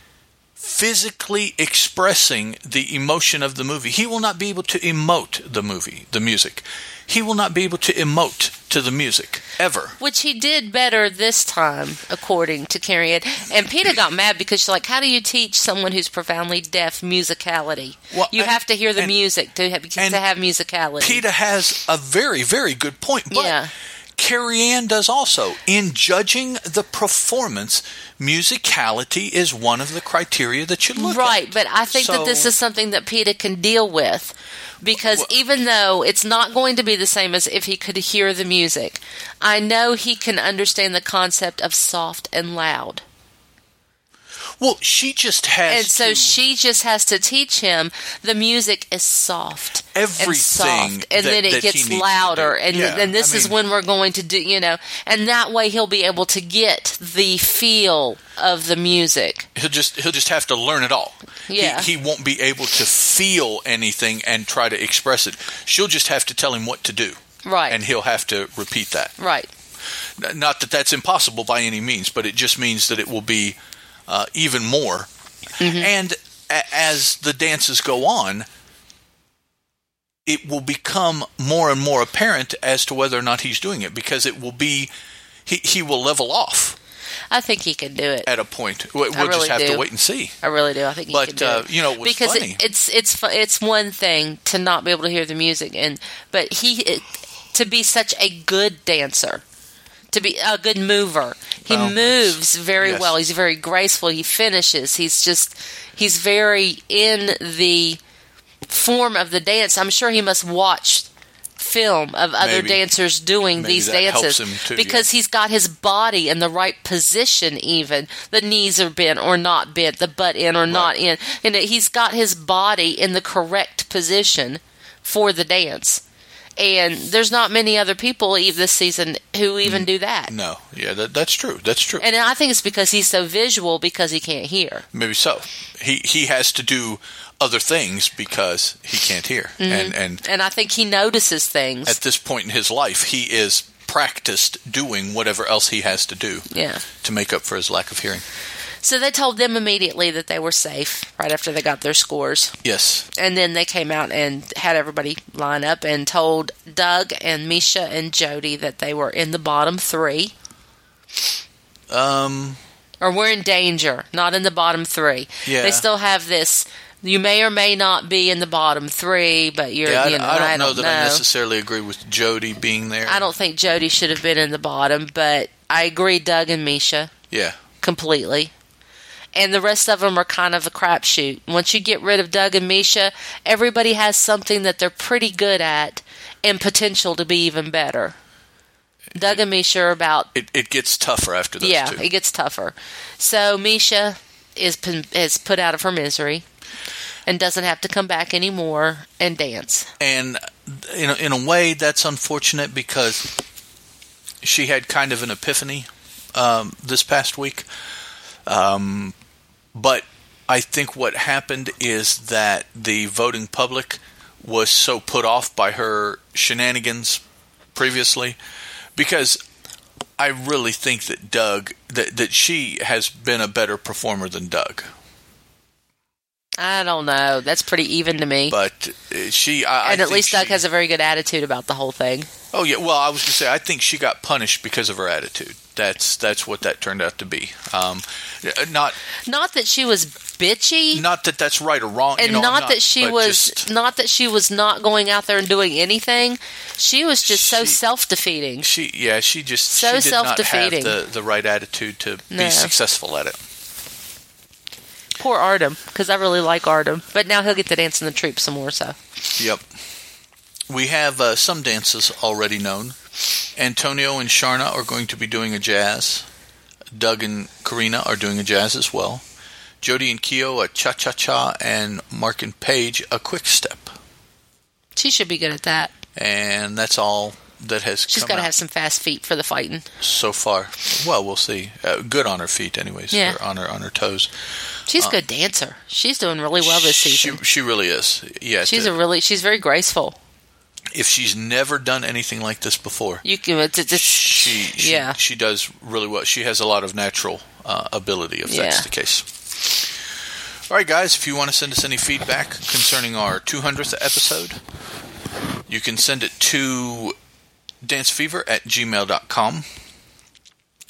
physically 0.67 1.53
expressing 1.57 2.57
the 2.67 2.93
emotion 2.93 3.41
of 3.41 3.55
the 3.55 3.63
movie, 3.63 3.89
he 3.89 4.05
will 4.05 4.19
not 4.19 4.37
be 4.37 4.49
able 4.49 4.63
to 4.63 4.77
emote 4.79 5.41
the 5.51 5.63
movie, 5.63 6.05
the 6.11 6.19
music. 6.19 6.61
He 7.05 7.21
will 7.21 7.35
not 7.35 7.53
be 7.53 7.63
able 7.63 7.77
to 7.77 7.93
emote 7.93 8.51
to 8.69 8.81
the 8.81 8.91
music 8.91 9.41
ever. 9.57 9.91
which 9.99 10.19
he 10.21 10.33
did 10.37 10.73
better 10.73 11.09
this 11.09 11.45
time, 11.45 11.91
according 12.09 12.65
to 12.65 12.79
Carrie 12.79 13.13
Ann. 13.13 13.21
And 13.53 13.65
Peta 13.69 13.95
got 13.95 14.11
mad 14.11 14.37
because 14.37 14.59
she's 14.59 14.67
like, 14.67 14.87
"How 14.87 14.99
do 14.99 15.09
you 15.09 15.21
teach 15.21 15.55
someone 15.55 15.93
who's 15.93 16.09
profoundly 16.09 16.59
deaf 16.59 16.99
musicality? 16.99 17.95
Well, 18.13 18.27
you 18.33 18.41
and- 18.41 18.51
have 18.51 18.65
to 18.65 18.73
hear 18.75 18.91
the 18.91 19.03
and- 19.03 19.07
music 19.07 19.53
to 19.55 19.69
have, 19.69 19.83
to 19.87 20.17
have 20.19 20.37
musicality." 20.37 21.03
Peta 21.07 21.31
has 21.31 21.85
a 21.87 21.95
very, 21.97 22.43
very 22.43 22.73
good 22.73 22.99
point. 22.99 23.23
But 23.33 23.45
Yeah. 23.45 23.67
Carrie 24.17 24.61
Ann 24.61 24.87
does 24.87 25.07
also. 25.07 25.53
In 25.67 25.93
judging 25.93 26.53
the 26.65 26.83
performance, 26.83 27.81
musicality 28.19 29.31
is 29.31 29.53
one 29.53 29.79
of 29.79 29.93
the 29.93 30.01
criteria 30.01 30.65
that 30.65 30.89
you 30.89 30.95
look 30.95 31.15
at. 31.15 31.17
Right, 31.17 31.53
but 31.53 31.67
I 31.71 31.85
think 31.85 32.07
that 32.07 32.25
this 32.25 32.45
is 32.45 32.55
something 32.55 32.89
that 32.89 33.05
Peta 33.05 33.33
can 33.33 33.61
deal 33.61 33.89
with 33.89 34.33
because 34.83 35.19
Well- 35.19 35.27
even 35.29 35.65
though 35.65 36.03
it's 36.03 36.25
not 36.25 36.53
going 36.53 36.75
to 36.75 36.83
be 36.83 36.95
the 36.95 37.07
same 37.07 37.33
as 37.33 37.47
if 37.47 37.65
he 37.65 37.77
could 37.77 37.95
hear 37.97 38.33
the 38.33 38.43
music, 38.43 38.99
I 39.39 39.59
know 39.59 39.93
he 39.93 40.15
can 40.15 40.39
understand 40.39 40.93
the 40.93 41.01
concept 41.01 41.61
of 41.61 41.73
soft 41.73 42.27
and 42.33 42.55
loud. 42.55 43.03
Well, 44.59 44.77
she 44.81 45.13
just 45.13 45.45
has 45.45 45.75
and 45.77 45.85
so 45.85 46.09
to- 46.09 46.15
she 46.15 46.55
just 46.55 46.83
has 46.83 47.05
to 47.05 47.19
teach 47.19 47.59
him 47.59 47.91
the 48.23 48.33
music 48.33 48.87
is 48.91 49.03
soft 49.03 49.83
Everything 49.95 50.27
and 50.27 50.35
soft 50.37 51.05
and 51.11 51.25
that- 51.25 51.29
then 51.29 51.45
it 51.45 51.61
gets 51.61 51.89
louder 51.89 52.55
and 52.55 52.75
Yeah, 52.75 52.97
and 52.97 53.13
this 53.13 53.33
I 53.33 53.37
is 53.37 53.47
when 53.49 53.69
we're 53.69 53.81
going 53.83 54.13
to 54.13 54.23
do 54.23 54.39
you 54.41 54.59
know 54.59 54.77
and 55.05 55.27
that 55.27 55.51
way 55.51 55.69
he'll 55.69 55.85
be 55.87 56.03
able 56.03 56.25
to 56.27 56.41
get 56.41 56.97
the 56.99 57.37
feel 57.37 58.17
of 58.37 58.65
the 58.67 58.75
music 58.75 59.47
he'll 59.55 59.69
just 59.69 59.99
he'll 60.01 60.11
just 60.11 60.29
have 60.29 60.47
to 60.47 60.55
learn 60.55 60.83
it 60.83 60.91
all. 60.91 61.13
He- 61.47 61.61
Yeah. 61.61 61.81
He, 61.81 61.95
won't 61.97 62.25
be 62.25 62.41
able 62.41 62.65
to 62.65 62.85
feel 62.85 63.61
anything 63.65 64.21
and 64.25 64.47
try 64.47 64.69
to 64.69 64.83
express 64.83 65.27
it. 65.27 65.35
She'll 65.65 65.87
just 65.87 66.07
have 66.09 66.25
to 66.25 66.33
tell 66.33 66.53
him 66.53 66.65
what 66.65 66.83
to 66.83 66.93
do, 66.93 67.13
right 67.45 67.71
and 67.71 67.83
he'll 67.83 68.01
have 68.01 68.25
to 68.27 68.49
repeat 68.57 68.89
that. 68.91 69.11
right 69.17 69.47
Not 70.35 70.59
that 70.61 70.71
that's 70.71 70.91
impossible 70.93 71.43
by 71.43 71.61
any 71.61 71.79
means, 71.79 72.09
but 72.09 72.25
it 72.25 72.35
just 72.35 72.57
means 72.59 72.87
that 72.89 72.99
it 72.99 73.07
will 73.07 73.21
be 73.21 73.55
uh, 74.07 74.25
even 74.33 74.63
more. 74.65 75.07
Mm-hmm. 75.59 75.77
And 75.77 76.13
a- 76.49 76.63
as 76.75 77.17
the 77.17 77.33
dances 77.33 77.81
go 77.81 78.05
on, 78.05 78.45
it 80.25 80.47
will 80.47 80.61
become 80.61 81.23
more 81.39 81.71
and 81.71 81.79
more 81.81 82.01
apparent 82.01 82.53
as 82.61 82.85
to 82.85 82.93
whether 82.93 83.17
or 83.17 83.21
not 83.21 83.41
he's 83.41 83.59
doing 83.59 83.81
it 83.81 83.93
because 83.93 84.25
it 84.25 84.39
will 84.41 84.51
be 84.51 84.89
he, 85.45 85.57
he 85.63 85.81
will 85.81 86.03
level 86.03 86.31
off 86.31 86.75
I 87.31 87.41
think 87.41 87.61
he 87.63 87.73
can 87.73 87.93
do 87.95 88.03
it 88.03 88.23
at 88.27 88.37
a 88.39 88.45
point. 88.45 88.93
We- 88.93 89.09
We'll 89.09 89.27
really 89.27 89.47
just 89.47 89.49
have 89.49 89.61
do. 89.61 89.73
to 89.73 89.77
wait 89.77 89.89
and 89.89 89.99
see. 89.99 90.31
I 90.43 90.47
really 90.47 90.73
do 90.73 90.85
I 90.85 90.93
think 90.93 91.07
he 91.07 91.13
But, 91.13 91.27
can 91.29 91.35
do 91.37 91.45
uh, 91.45 91.59
it 91.65 91.71
you 91.71 91.81
know, 91.81 92.01
because 92.03 92.33
funny. 92.33 92.51
It, 92.51 92.63
it's 92.65 92.89
it's 92.93 93.21
it's 93.23 93.59
one 93.61 93.91
thing 93.91 94.37
to 94.45 94.57
not 94.57 94.83
be 94.83 94.91
able 94.91 95.03
to 95.03 95.09
hear 95.09 95.25
the 95.25 95.33
music 95.35 95.75
and 95.75 95.99
but 96.31 96.53
he 96.53 96.81
it, 96.83 97.01
to 97.53 97.65
be 97.65 97.81
such 97.81 98.13
a 98.19 98.29
good 98.29 98.83
dancer 98.85 99.41
to 100.11 100.21
be 100.21 100.37
a 100.43 100.57
good 100.57 100.77
mover. 100.77 101.35
He 101.65 101.75
Well, 101.75 101.89
moves 101.89 102.55
very 102.55 102.91
yes. 102.91 103.01
well. 103.01 103.17
He's 103.17 103.31
very 103.31 103.55
graceful. 103.55 104.09
He 104.09 104.23
finishes. 104.23 104.95
He's 104.95 105.21
just 105.21 105.55
he's 105.95 106.17
very 106.17 106.79
in 106.89 107.35
the 107.41 107.97
form 108.67 109.15
of 109.15 109.31
the 109.31 109.39
dance. 109.39 109.77
I'm 109.77 109.89
sure 109.89 110.09
he 110.09 110.21
must 110.21 110.43
watch 110.43 111.03
film 111.55 112.15
of 112.15 112.33
other 112.33 112.57
Maybe. 112.61 112.69
dancers 112.69 113.19
doing 113.19 113.63
these 113.63 113.87
dances 113.89 114.37
too, 114.65 114.75
because 114.77 115.09
he's 115.11 115.27
got 115.27 115.49
his 115.49 115.67
body 115.67 116.29
in 116.29 116.39
the 116.39 116.49
right 116.49 116.75
position 116.83 117.57
even. 117.57 118.07
The 118.31 118.41
knees 118.41 118.79
are 118.79 118.89
bent 118.89 119.19
or 119.19 119.37
not 119.37 119.73
bent 119.73 119.97
the 119.99 120.07
butt 120.07 120.35
in 120.37 120.55
or 120.55 120.65
not 120.65 120.95
in. 120.95 121.17
And 121.43 121.55
he's 121.55 121.89
got 121.89 122.13
his 122.13 122.35
body 122.35 122.91
in 122.91 123.11
the 123.13 123.21
correct 123.21 123.89
position 123.89 124.59
for 125.01 125.33
the 125.33 125.43
dance 125.43 126.06
and 126.59 126.95
there's 126.95 127.31
not 127.31 127.51
many 127.51 127.77
other 127.77 127.95
people 127.95 128.33
this 128.33 128.71
season 128.71 129.15
who 129.35 129.57
even 129.59 129.85
do 129.85 129.97
that 129.99 130.31
No, 130.31 130.57
yeah, 130.75 130.93
that, 130.93 131.13
that's 131.13 131.33
true. 131.33 131.59
That's 131.63 131.81
true. 131.81 131.99
and 132.03 132.15
i 132.15 132.33
think 132.33 132.51
it's 132.51 132.61
because 132.61 132.91
he's 132.91 133.07
so 133.07 133.25
visual 133.25 133.79
because 133.79 134.11
he 134.11 134.19
can't 134.19 134.47
hear 134.47 134.83
Maybe 134.93 135.13
so. 135.13 135.41
He 135.81 136.01
he 136.05 136.25
has 136.27 136.51
to 136.53 136.63
do 136.63 136.99
other 137.39 137.59
things 137.59 138.09
because 138.09 138.77
he 138.83 138.97
can't 138.97 139.27
hear, 139.27 139.51
Mm-hmm. 139.59 139.71
and 139.71 139.93
and 139.95 140.27
and 140.29 140.41
i 140.41 140.49
think 140.49 140.71
he 140.71 140.85
notices 140.85 141.47
things 141.47 141.87
at 141.89 141.97
this 142.03 142.17
point 142.17 142.45
in 142.45 142.51
his 142.51 142.71
life, 142.71 143.03
he 143.03 143.23
is 143.23 143.63
practiced 143.87 144.57
doing 144.71 145.13
whatever 145.13 145.45
else 145.47 145.69
he 145.69 145.81
has 145.81 146.05
to 146.05 146.15
do 146.15 146.41
yeah 146.53 146.79
to 147.03 147.11
make 147.11 147.31
up 147.33 147.41
for 147.43 147.55
his 147.55 147.69
lack 147.69 147.91
of 147.91 147.99
hearing. 147.99 148.21
So 148.87 148.97
they 148.99 149.11
told 149.11 149.37
them 149.37 149.57
immediately 149.57 150.11
that 150.11 150.27
they 150.27 150.39
were 150.39 150.53
safe 150.53 151.13
right 151.19 151.29
after 151.29 151.51
they 151.51 151.61
got 151.61 151.81
their 151.81 151.93
scores 151.93 152.53
Yes, 152.63 153.09
And 153.19 153.35
then 153.35 153.51
they 153.51 153.65
came 153.65 153.91
out 153.91 154.13
and 154.13 154.45
had 154.55 154.77
everybody 154.77 155.17
line 155.33 155.65
up 155.65 155.83
and 155.83 156.07
told 156.07 156.53
Doug 156.73 157.11
and 157.19 157.51
Mischa 157.51 157.81
and 157.89 158.13
Jodie 158.13 158.57
that 158.57 158.79
they 158.79 158.93
were 158.93 159.09
in 159.09 159.31
the 159.31 159.39
bottom 159.39 159.77
three. 159.77 160.35
um, 161.91 162.55
Or 163.01 163.11
we're 163.11 163.29
in 163.29 163.41
danger, 163.41 164.05
not 164.13 164.33
in 164.33 164.43
the 164.43 164.51
bottom 164.51 164.85
three. 164.85 165.27
Yeah. 165.45 165.63
They 165.63 165.71
still 165.71 165.97
have 165.97 166.29
this 166.29 166.65
you 167.03 167.19
may 167.19 167.43
or 167.43 167.49
may 167.49 167.75
not 167.75 168.07
be 168.07 168.31
in 168.31 168.39
the 168.39 168.47
bottom 168.47 168.87
three, 168.87 169.49
but 169.49 169.75
you're 169.75 169.91
yeah, 169.91 170.03
I, 170.03 170.07
you 170.07 170.17
know, 170.17 170.23
I 170.23 170.37
don't 170.37 170.47
I 170.47 170.55
know 170.55 170.73
don't 170.73 170.83
that 170.83 171.01
I 171.01 171.03
necessarily 171.03 171.59
agree 171.59 171.81
with 171.81 172.05
Jodie 172.09 172.59
being 172.59 172.87
there. 172.87 173.05
I 173.09 173.19
don't 173.19 173.35
think 173.35 173.57
Jodie 173.57 173.91
should 173.91 174.11
have 174.11 174.23
been 174.23 174.37
in 174.37 174.51
the 174.51 174.57
bottom, 174.57 175.07
but 175.13 175.49
I 175.69 175.83
agree 175.83 176.19
Doug 176.19 176.49
and 176.49 176.65
Mischa 176.65 177.09
Yeah, 177.29 177.51
completely. 177.81 178.51
And 179.33 179.53
the 179.53 179.61
rest 179.61 179.87
of 179.87 179.99
them 179.99 180.17
are 180.17 180.25
kind 180.25 180.55
of 180.55 180.65
a 180.65 180.71
crapshoot. 180.71 181.41
Once 181.47 181.73
you 181.73 181.79
get 181.79 182.01
rid 182.01 182.19
of 182.19 182.31
Doug 182.31 182.55
and 182.55 182.69
Mischa, 182.69 183.11
everybody 183.45 183.93
has 183.93 184.17
something 184.17 184.63
that 184.63 184.79
they're 184.79 184.89
pretty 184.89 185.29
good 185.29 185.61
at 185.61 186.01
and 186.43 186.59
potential 186.59 187.15
to 187.15 187.25
be 187.25 187.45
even 187.45 187.69
better. 187.69 188.15
Doug 189.13 189.39
and 189.39 189.51
Mischa 189.51 189.81
are 189.81 189.91
about 189.91 190.27
it 190.35 190.51
it 190.53 190.69
gets 190.69 190.97
tougher 190.97 191.33
after 191.33 191.59
those 191.59 191.69
yeah, 191.69 191.85
two. 191.85 192.01
it 192.01 192.09
gets 192.09 192.31
tougher. 192.31 192.73
So 193.17 193.57
Mischa 193.57 194.19
is 194.55 194.77
is 195.13 195.37
put 195.37 195.59
out 195.59 195.73
of 195.73 195.83
her 195.83 195.91
misery 195.91 196.43
and 197.25 197.39
doesn't 197.39 197.63
have 197.63 197.81
to 197.81 197.87
come 197.87 198.07
back 198.07 198.33
anymore 198.33 198.99
and 199.19 199.37
dance. 199.37 199.85
and 199.99 200.37
in 200.95 201.09
a, 201.09 201.13
in 201.15 201.31
a 201.31 201.45
way 201.45 201.73
that's 201.73 202.05
unfortunate 202.05 202.73
because 202.73 203.37
she 204.41 204.67
had 204.67 204.87
kind 204.87 205.11
of 205.11 205.23
an 205.23 205.31
epiphany 205.31 205.85
um, 206.35 206.73
this 206.83 207.03
past 207.03 207.37
week 207.37 207.63
um, 208.47 209.13
but 209.75 210.03
I 210.49 210.59
think 210.61 210.95
what 210.95 211.15
happened 211.15 211.69
is 211.79 212.27
that 212.27 212.65
the 212.75 213.05
voting 213.07 213.47
public 213.47 213.99
was 214.45 214.69
so 214.69 214.99
put 214.99 215.25
off 215.25 215.53
by 215.55 215.71
her 215.71 216.19
shenanigans 216.33 217.19
previously 217.75 218.37
because 218.95 219.37
I 220.17 220.27
really 220.27 220.71
think 220.71 221.03
that 221.03 221.29
Doug 221.29 221.73
that, 221.89 222.15
that 222.17 222.31
she 222.33 222.79
has 222.81 223.09
been 223.09 223.41
a 223.41 223.47
better 223.47 223.77
performer 223.77 224.29
than 224.29 224.47
Doug 224.47 224.83
I 226.59 226.83
don't 226.83 227.05
know. 227.05 227.39
That's 227.41 227.61
pretty 227.61 227.83
even 227.97 228.17
to 228.17 228.25
me. 228.25 228.49
but 228.49 228.89
uh, 229.11 229.29
she 229.29 229.63
I, 229.63 229.89
I 229.89 229.91
and 229.91 230.01
at 230.01 230.07
think 230.07 230.15
least 230.15 230.31
Doug 230.31 230.47
she- 230.47 230.53
has 230.53 230.65
a 230.65 230.69
very 230.69 230.87
good 230.87 231.01
attitude 231.01 231.43
about 231.43 231.67
the 231.67 231.75
whole 231.75 231.91
thing. 231.91 232.23
Oh 232.53 232.63
yeah, 232.63 232.77
well 232.77 232.97
I 232.97 233.09
was 233.09 233.21
gonna 233.21 233.33
say 233.33 233.51
I 233.51 233.59
think 233.59 233.81
she 233.83 233.97
got 233.99 234.23
punished 234.23 234.63
because 234.63 234.89
of 234.89 234.97
her 234.97 235.07
attitude. 235.07 235.53
That's 235.75 236.17
that's 236.17 236.47
what 236.47 236.61
that 236.61 236.81
turned 236.81 237.01
out 237.03 237.19
to 237.19 237.25
be. 237.25 237.51
Um, 237.73 238.01
not 238.69 238.93
Not 239.27 239.53
that 239.53 239.67
she 239.67 239.85
was 239.85 240.05
bitchy. 240.05 241.01
not 241.01 241.23
that 241.23 241.37
that's 241.37 241.59
right 241.61 241.81
or 241.81 241.87
wrong, 241.87 242.17
and 242.19 242.27
you 242.27 242.33
know, 242.33 242.41
not, 242.41 242.63
I'm 242.63 242.69
that 242.69 242.81
she 242.81 243.09
was 243.09 243.47
just- 243.47 243.71
not 243.71 243.97
that 243.97 244.07
she 244.09 244.27
was 244.27 244.51
not 244.51 244.81
going 244.83 245.09
out 245.09 245.25
there 245.25 245.37
and 245.39 245.47
doing 245.49 245.73
anything 245.73 246.37
she 246.77 247.03
was 247.03 247.23
just 247.23 247.45
so 247.45 247.65
self-defeating 247.65 248.61
she 248.61 248.91
yeah 248.93 249.19
she 249.19 249.41
just 249.41 249.67
So 249.69 249.99
she 249.99 250.09
did 250.09 250.11
not 250.11 250.25
have 250.37 250.45
self-defeating. 250.47 250.83
the 250.83 251.07
the 251.11 251.23
right 251.23 251.43
attitude 251.45 251.97
to 252.01 252.17
No. 252.29 252.45
be 252.45 252.51
successful 252.51 253.17
at 253.17 253.25
it. 253.25 253.35
poor 255.17 255.37
artem 255.39 255.75
because 255.87 256.09
i 256.09 256.15
really 256.15 256.39
like 256.41 256.67
artem 256.67 257.01
but 257.13 257.25
now 257.25 257.41
he'll 257.41 257.55
get 257.55 257.65
to 257.67 257.75
dance 257.75 257.99
in 258.01 258.05
the 258.05 258.11
troop 258.13 258.39
some 258.39 258.53
more 258.53 258.69
so 258.71 258.93
Yep. 259.39 259.59
We 260.69 260.87
have 260.87 261.19
uh, 261.21 261.35
some 261.37 261.61
dances 261.61 262.11
already 262.21 262.59
known. 262.59 262.93
Antonio 263.57 264.19
and 264.19 264.27
Sharna 264.29 264.69
are 264.75 264.83
going 264.83 265.07
to 265.07 265.15
be 265.17 265.25
doing 265.25 265.53
a 265.53 265.59
jazz. 265.59 266.23
Doug 266.95 267.23
and 267.23 267.47
Karina 267.63 268.03
are 268.05 268.15
doing 268.15 268.39
a 268.39 268.43
jazz 268.43 268.75
as 268.75 268.93
well. 268.93 269.21
Jodie 269.81 270.11
and 270.11 270.21
Keo 270.21 270.59
a 270.61 270.67
cha 270.67 270.91
cha 270.91 271.11
cha, 271.11 271.55
and 271.61 272.01
Mark 272.11 272.41
and 272.41 272.59
Paige 272.59 273.03
a 273.11 273.19
quick 273.19 273.45
step. 273.45 273.89
she 274.95 275.11
should 275.11 275.27
be 275.27 275.37
good 275.37 275.51
at 275.51 275.63
that 275.63 275.91
and 276.17 276.77
that's 276.77 276.97
all 276.97 277.33
that 277.59 277.83
has 277.83 278.05
She's 278.07 278.23
got 278.23 278.35
to 278.35 278.41
have 278.41 278.53
some 278.53 278.67
fast 278.67 279.01
feet 279.01 279.25
for 279.25 279.35
the 279.35 279.43
fighting 279.43 279.81
so 279.99 280.31
far. 280.31 280.67
Well, 281.07 281.25
we'll 281.25 281.35
see. 281.35 281.71
Uh, 281.83 282.01
good 282.01 282.27
on 282.27 282.39
her 282.39 282.47
feet, 282.47 282.77
anyways. 282.77 283.13
Yeah. 283.13 283.35
on 283.41 283.57
her 283.57 283.67
on 283.67 283.81
her 283.81 283.89
toes. 283.89 284.29
she's 284.85 285.05
a 285.07 285.09
good 285.09 285.27
dancer 285.27 285.75
she's 285.87 286.17
doing 286.17 286.39
really 286.39 286.61
well 286.61 286.79
this 286.79 286.95
season 286.95 287.37
She 287.37 287.43
she 287.43 287.61
really 287.61 287.87
is. 287.87 288.23
Yeah, 288.41 288.65
she's 288.65 288.85
a 288.85 288.93
really 288.93 289.21
she's 289.21 289.41
very 289.41 289.59
graceful 289.59 290.13
if 290.97 291.07
she's 291.07 291.35
never 291.35 291.77
done 291.77 292.03
anything 292.03 292.41
like 292.41 292.61
this 292.61 292.77
before, 292.77 293.21
you 293.23 293.37
can 293.37 293.57
it's, 293.59 293.77
it's, 293.77 293.97
she, 293.97 294.49
she 294.79 294.91
yeah 294.91 295.13
she 295.13 295.35
does 295.35 295.71
really 295.81 296.07
well. 296.07 296.23
She 296.23 296.43
has 296.43 296.59
a 296.59 296.67
lot 296.67 296.83
of 296.83 296.95
natural 296.95 297.41
uh, 297.65 297.87
ability, 297.93 298.37
if 298.37 298.55
that's 298.55 298.81
the 298.81 298.89
case. 298.89 299.23
All 300.69 300.75
right, 300.75 300.87
guys. 300.87 301.15
If 301.15 301.27
you 301.27 301.35
want 301.35 301.49
to 301.49 301.55
send 301.55 301.71
us 301.71 301.85
any 301.85 301.95
feedback 301.97 302.49
concerning 302.49 303.15
our 303.15 303.39
200th 303.39 303.93
episode, 304.01 304.59
you 305.69 305.79
can 305.79 305.95
send 305.95 306.23
it 306.23 306.31
to 306.39 307.13
dancefever 307.85 308.43
at 308.49 308.63
gmail.com. 308.63 309.63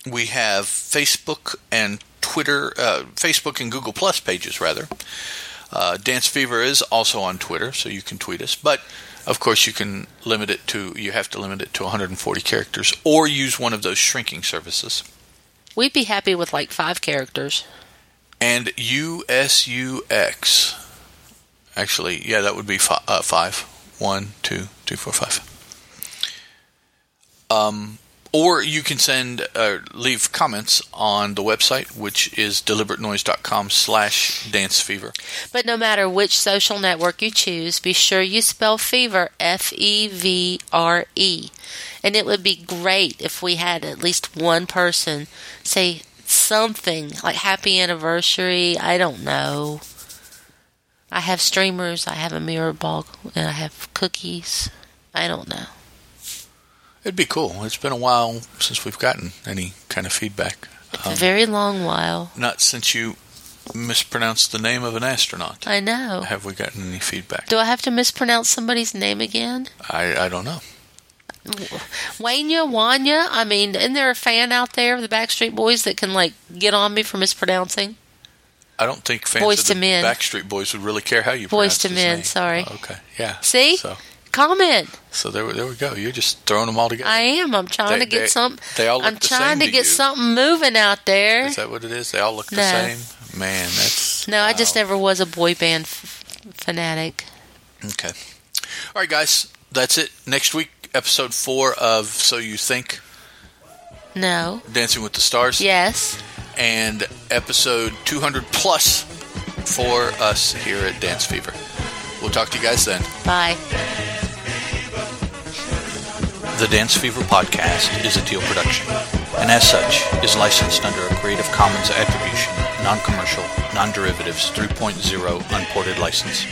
We 0.09 0.27
have 0.27 0.65
Facebook 0.65 1.55
and 1.71 1.99
Twitter, 2.21 2.73
uh, 2.77 3.03
Facebook 3.15 3.59
and 3.59 3.71
Google 3.71 3.93
Plus 3.93 4.19
pages, 4.19 4.59
rather. 4.59 4.87
Uh, 5.71 5.97
Dance 5.97 6.27
Fever 6.27 6.61
is 6.61 6.81
also 6.83 7.19
on 7.19 7.37
Twitter, 7.37 7.71
so 7.71 7.89
you 7.89 8.01
can 8.01 8.17
tweet 8.17 8.41
us. 8.41 8.55
But 8.55 8.81
of 9.27 9.39
course, 9.39 9.67
you 9.67 9.73
can 9.73 10.07
limit 10.25 10.49
it 10.49 10.65
to 10.67 10.93
you 10.97 11.11
have 11.11 11.29
to 11.31 11.39
limit 11.39 11.61
it 11.61 11.73
to 11.73 11.83
140 11.83 12.41
characters, 12.41 12.93
or 13.03 13.27
use 13.27 13.59
one 13.59 13.73
of 13.73 13.81
those 13.83 13.97
shrinking 13.99 14.41
services. 14.43 15.03
we'd 15.75 15.93
be 15.93 16.05
happy 16.05 16.33
with 16.33 16.53
like 16.53 16.71
five 16.71 17.01
characters 17.01 17.63
And 18.39 18.67
USUX, 18.77 20.75
actually, 21.75 22.21
yeah, 22.29 22.41
that 22.41 22.55
would 22.55 22.67
be 22.67 22.77
fi- 22.77 23.03
uh, 23.07 23.21
five. 23.21 23.65
One, 23.99 24.33
two, 24.43 24.67
three, 24.85 24.97
four, 24.97 25.11
five. 25.13 25.41
Um, 27.49 27.97
or 28.31 28.61
you 28.61 28.81
can 28.81 28.97
send 28.97 29.47
uh, 29.55 29.79
leave 29.93 30.31
comments 30.31 30.81
on 30.93 31.35
the 31.35 31.43
website, 31.43 31.97
which 31.97 32.37
is 32.37 32.61
deliberatenoise.com 32.61 33.69
slash 33.69 34.51
dance 34.51 34.81
fever. 34.81 35.11
But 35.51 35.65
no 35.65 35.77
matter 35.77 36.09
which 36.09 36.37
social 36.37 36.79
network 36.79 37.21
you 37.21 37.31
choose, 37.31 37.79
be 37.79 37.93
sure 37.93 38.21
you 38.21 38.41
spell 38.41 38.77
fever 38.77 39.29
F 39.39 39.73
E 39.73 40.07
V 40.07 40.59
R 40.71 41.05
E. 41.15 41.49
And 42.03 42.15
it 42.15 42.25
would 42.25 42.43
be 42.43 42.55
great 42.55 43.21
if 43.21 43.41
we 43.41 43.55
had 43.55 43.83
at 43.83 44.03
least 44.03 44.35
one 44.35 44.67
person 44.67 45.27
say 45.63 46.01
something 46.25 47.11
like 47.23 47.37
happy 47.37 47.79
anniversary. 47.79 48.77
I 48.77 48.97
don't 48.97 49.23
know. 49.23 49.81
I 51.11 51.21
have 51.21 51.39
streamers, 51.39 52.05
I 52.05 52.15
have 52.15 52.33
a 52.33 52.39
mirror 52.39 52.73
ball, 52.73 53.05
and 53.33 53.47
I 53.47 53.51
have 53.51 53.87
cookies. 53.93 54.69
I 55.15 55.27
don't 55.27 55.47
know. 55.47 55.67
It'd 57.07 57.15
be 57.15 57.23
cool. 57.23 57.63
It's 57.63 57.77
been 57.77 57.93
a 57.93 57.95
while 57.97 58.41
since 58.59 58.83
we've 58.83 58.99
gotten 58.99 59.31
any 59.45 59.71
kind 59.87 60.05
of 60.05 60.11
feedback. 60.11 60.67
It's 60.93 61.05
a 61.07 61.15
very 61.15 61.45
long 61.45 61.85
while. 61.85 62.31
Um, 62.35 62.41
not 62.41 62.59
since 62.59 62.93
you 62.93 63.15
mispronounced 63.73 64.51
the 64.51 64.59
name 64.59 64.83
of 64.83 64.93
an 64.93 65.03
astronaut. 65.03 65.65
I 65.65 65.79
know. 65.79 66.23
Have 66.27 66.43
we 66.43 66.51
gotten 66.51 66.85
any 66.89 66.99
feedback? 66.99 67.47
Do 67.47 67.59
I 67.59 67.63
have 67.63 67.81
to 67.83 67.91
mispronounce 67.91 68.49
somebody's 68.49 68.93
name 68.93 69.21
again? 69.21 69.67
I, 69.89 70.17
I 70.25 70.27
don't 70.27 70.43
know. 70.43 70.59
Wanya, 72.19 72.69
Wanya. 72.69 73.27
I 73.31 73.45
mean, 73.45 73.73
isn't 73.73 73.93
there 73.93 74.09
a 74.09 74.15
fan 74.15 74.51
out 74.51 74.73
there 74.73 74.95
of 74.95 75.01
the 75.01 75.07
Backstreet 75.07 75.55
Boys 75.55 75.83
that 75.85 75.95
can 75.95 76.13
like 76.13 76.33
get 76.59 76.73
on 76.73 76.93
me 76.93 77.03
for 77.03 77.15
mispronouncing? 77.17 77.95
I 78.77 78.85
don't 78.85 79.05
think 79.05 79.25
fans 79.25 79.45
Boys 79.45 79.59
of 79.61 79.67
the 79.67 79.75
Men. 79.75 80.03
Backstreet 80.03 80.49
Boys 80.49 80.73
would 80.73 80.83
really 80.83 81.01
care 81.01 81.21
how 81.21 81.31
you 81.31 81.47
Boys 81.47 81.77
pronounce 81.77 81.77
to 81.79 81.89
Men, 81.89 82.15
name. 82.17 82.23
sorry. 82.25 82.65
Oh, 82.69 82.75
okay, 82.75 82.97
yeah. 83.17 83.39
See? 83.39 83.77
So, 83.77 83.95
Comment. 84.31 84.87
so 85.11 85.29
there, 85.31 85.51
there 85.53 85.65
we 85.65 85.75
go. 85.75 85.93
You're 85.95 86.11
just 86.11 86.39
throwing 86.45 86.67
them 86.67 86.77
all 86.77 86.89
together. 86.89 87.09
I 87.09 87.21
am. 87.21 87.55
I'm 87.55 87.67
trying 87.67 87.99
They- 87.99 88.05
to 88.05 88.11
get 88.11 88.19
they- 88.21 88.27
some. 88.27 88.59
they 88.75 88.87
all 88.87 88.97
look 88.99 89.07
I'm 89.07 89.13
the 89.15 89.27
trying 89.27 89.49
same 89.51 89.59
to 89.59 89.65
to 89.65 89.71
get 89.71 89.85
something 89.85 90.33
moving 90.35 90.75
out 90.77 91.05
there. 91.05 91.45
Is 91.47 91.55
that 91.55 91.69
what 91.69 91.83
it 91.83 91.91
is? 91.91 92.11
They 92.11 92.19
all 92.19 92.35
look 92.35 92.47
the 92.47 92.55
same. 92.57 92.99
Man, 93.39 93.65
that's 93.75 94.27
No, 94.27 94.41
I 94.43 94.53
just 94.53 94.75
never 94.75 94.97
was 94.97 95.19
a 95.19 95.25
boy 95.25 95.53
band 95.55 95.83
f- 95.85 96.23
fanatic. 96.53 97.25
Okay. 97.85 98.09
All 98.95 99.01
right, 99.01 99.09
guys. 99.09 99.47
That's 99.71 99.97
it. 99.97 100.11
Next 100.25 100.53
week, 100.53 100.69
episode 100.95 101.33
four 101.33 101.73
of 101.73 102.07
So 102.07 102.37
You 102.37 102.57
Think 102.57 102.99
No. 104.15 104.61
Dancing 104.71 105.03
with 105.03 105.13
the 105.13 105.21
Stars. 105.21 105.61
Yes. 105.61 106.17
And 106.57 107.05
episode 107.29 107.93
200 108.05 108.45
plus 108.51 109.03
for 109.77 110.05
us 110.21 110.53
here 110.53 110.79
at 110.79 110.99
Dance 110.99 111.25
Fever. 111.25 111.53
We'll 112.27 112.33
talk 112.33 112.49
to 112.49 112.57
you 112.57 112.63
guys 112.65 112.83
then. 112.83 113.01
Bye. 113.23 113.55
The 116.59 116.67
Dance 116.69 116.97
Fever 116.97 117.21
podcast 117.21 118.03
is 118.03 118.17
a 118.17 118.21
Teal 118.25 118.41
production, 118.41 118.85
and 119.37 119.49
as 119.49 119.63
such, 119.65 120.03
is 120.21 120.35
licensed 120.35 120.83
under 120.83 120.99
a 121.07 121.15
Creative 121.21 121.49
Commons 121.53 121.89
Attribution, 121.89 122.51
Non 122.83 122.99
Commercial, 122.99 123.45
Non 123.73 123.93
Derivatives 123.93 124.51
3.0 124.51 125.57
Unported 125.57 125.99
license. 125.99 126.45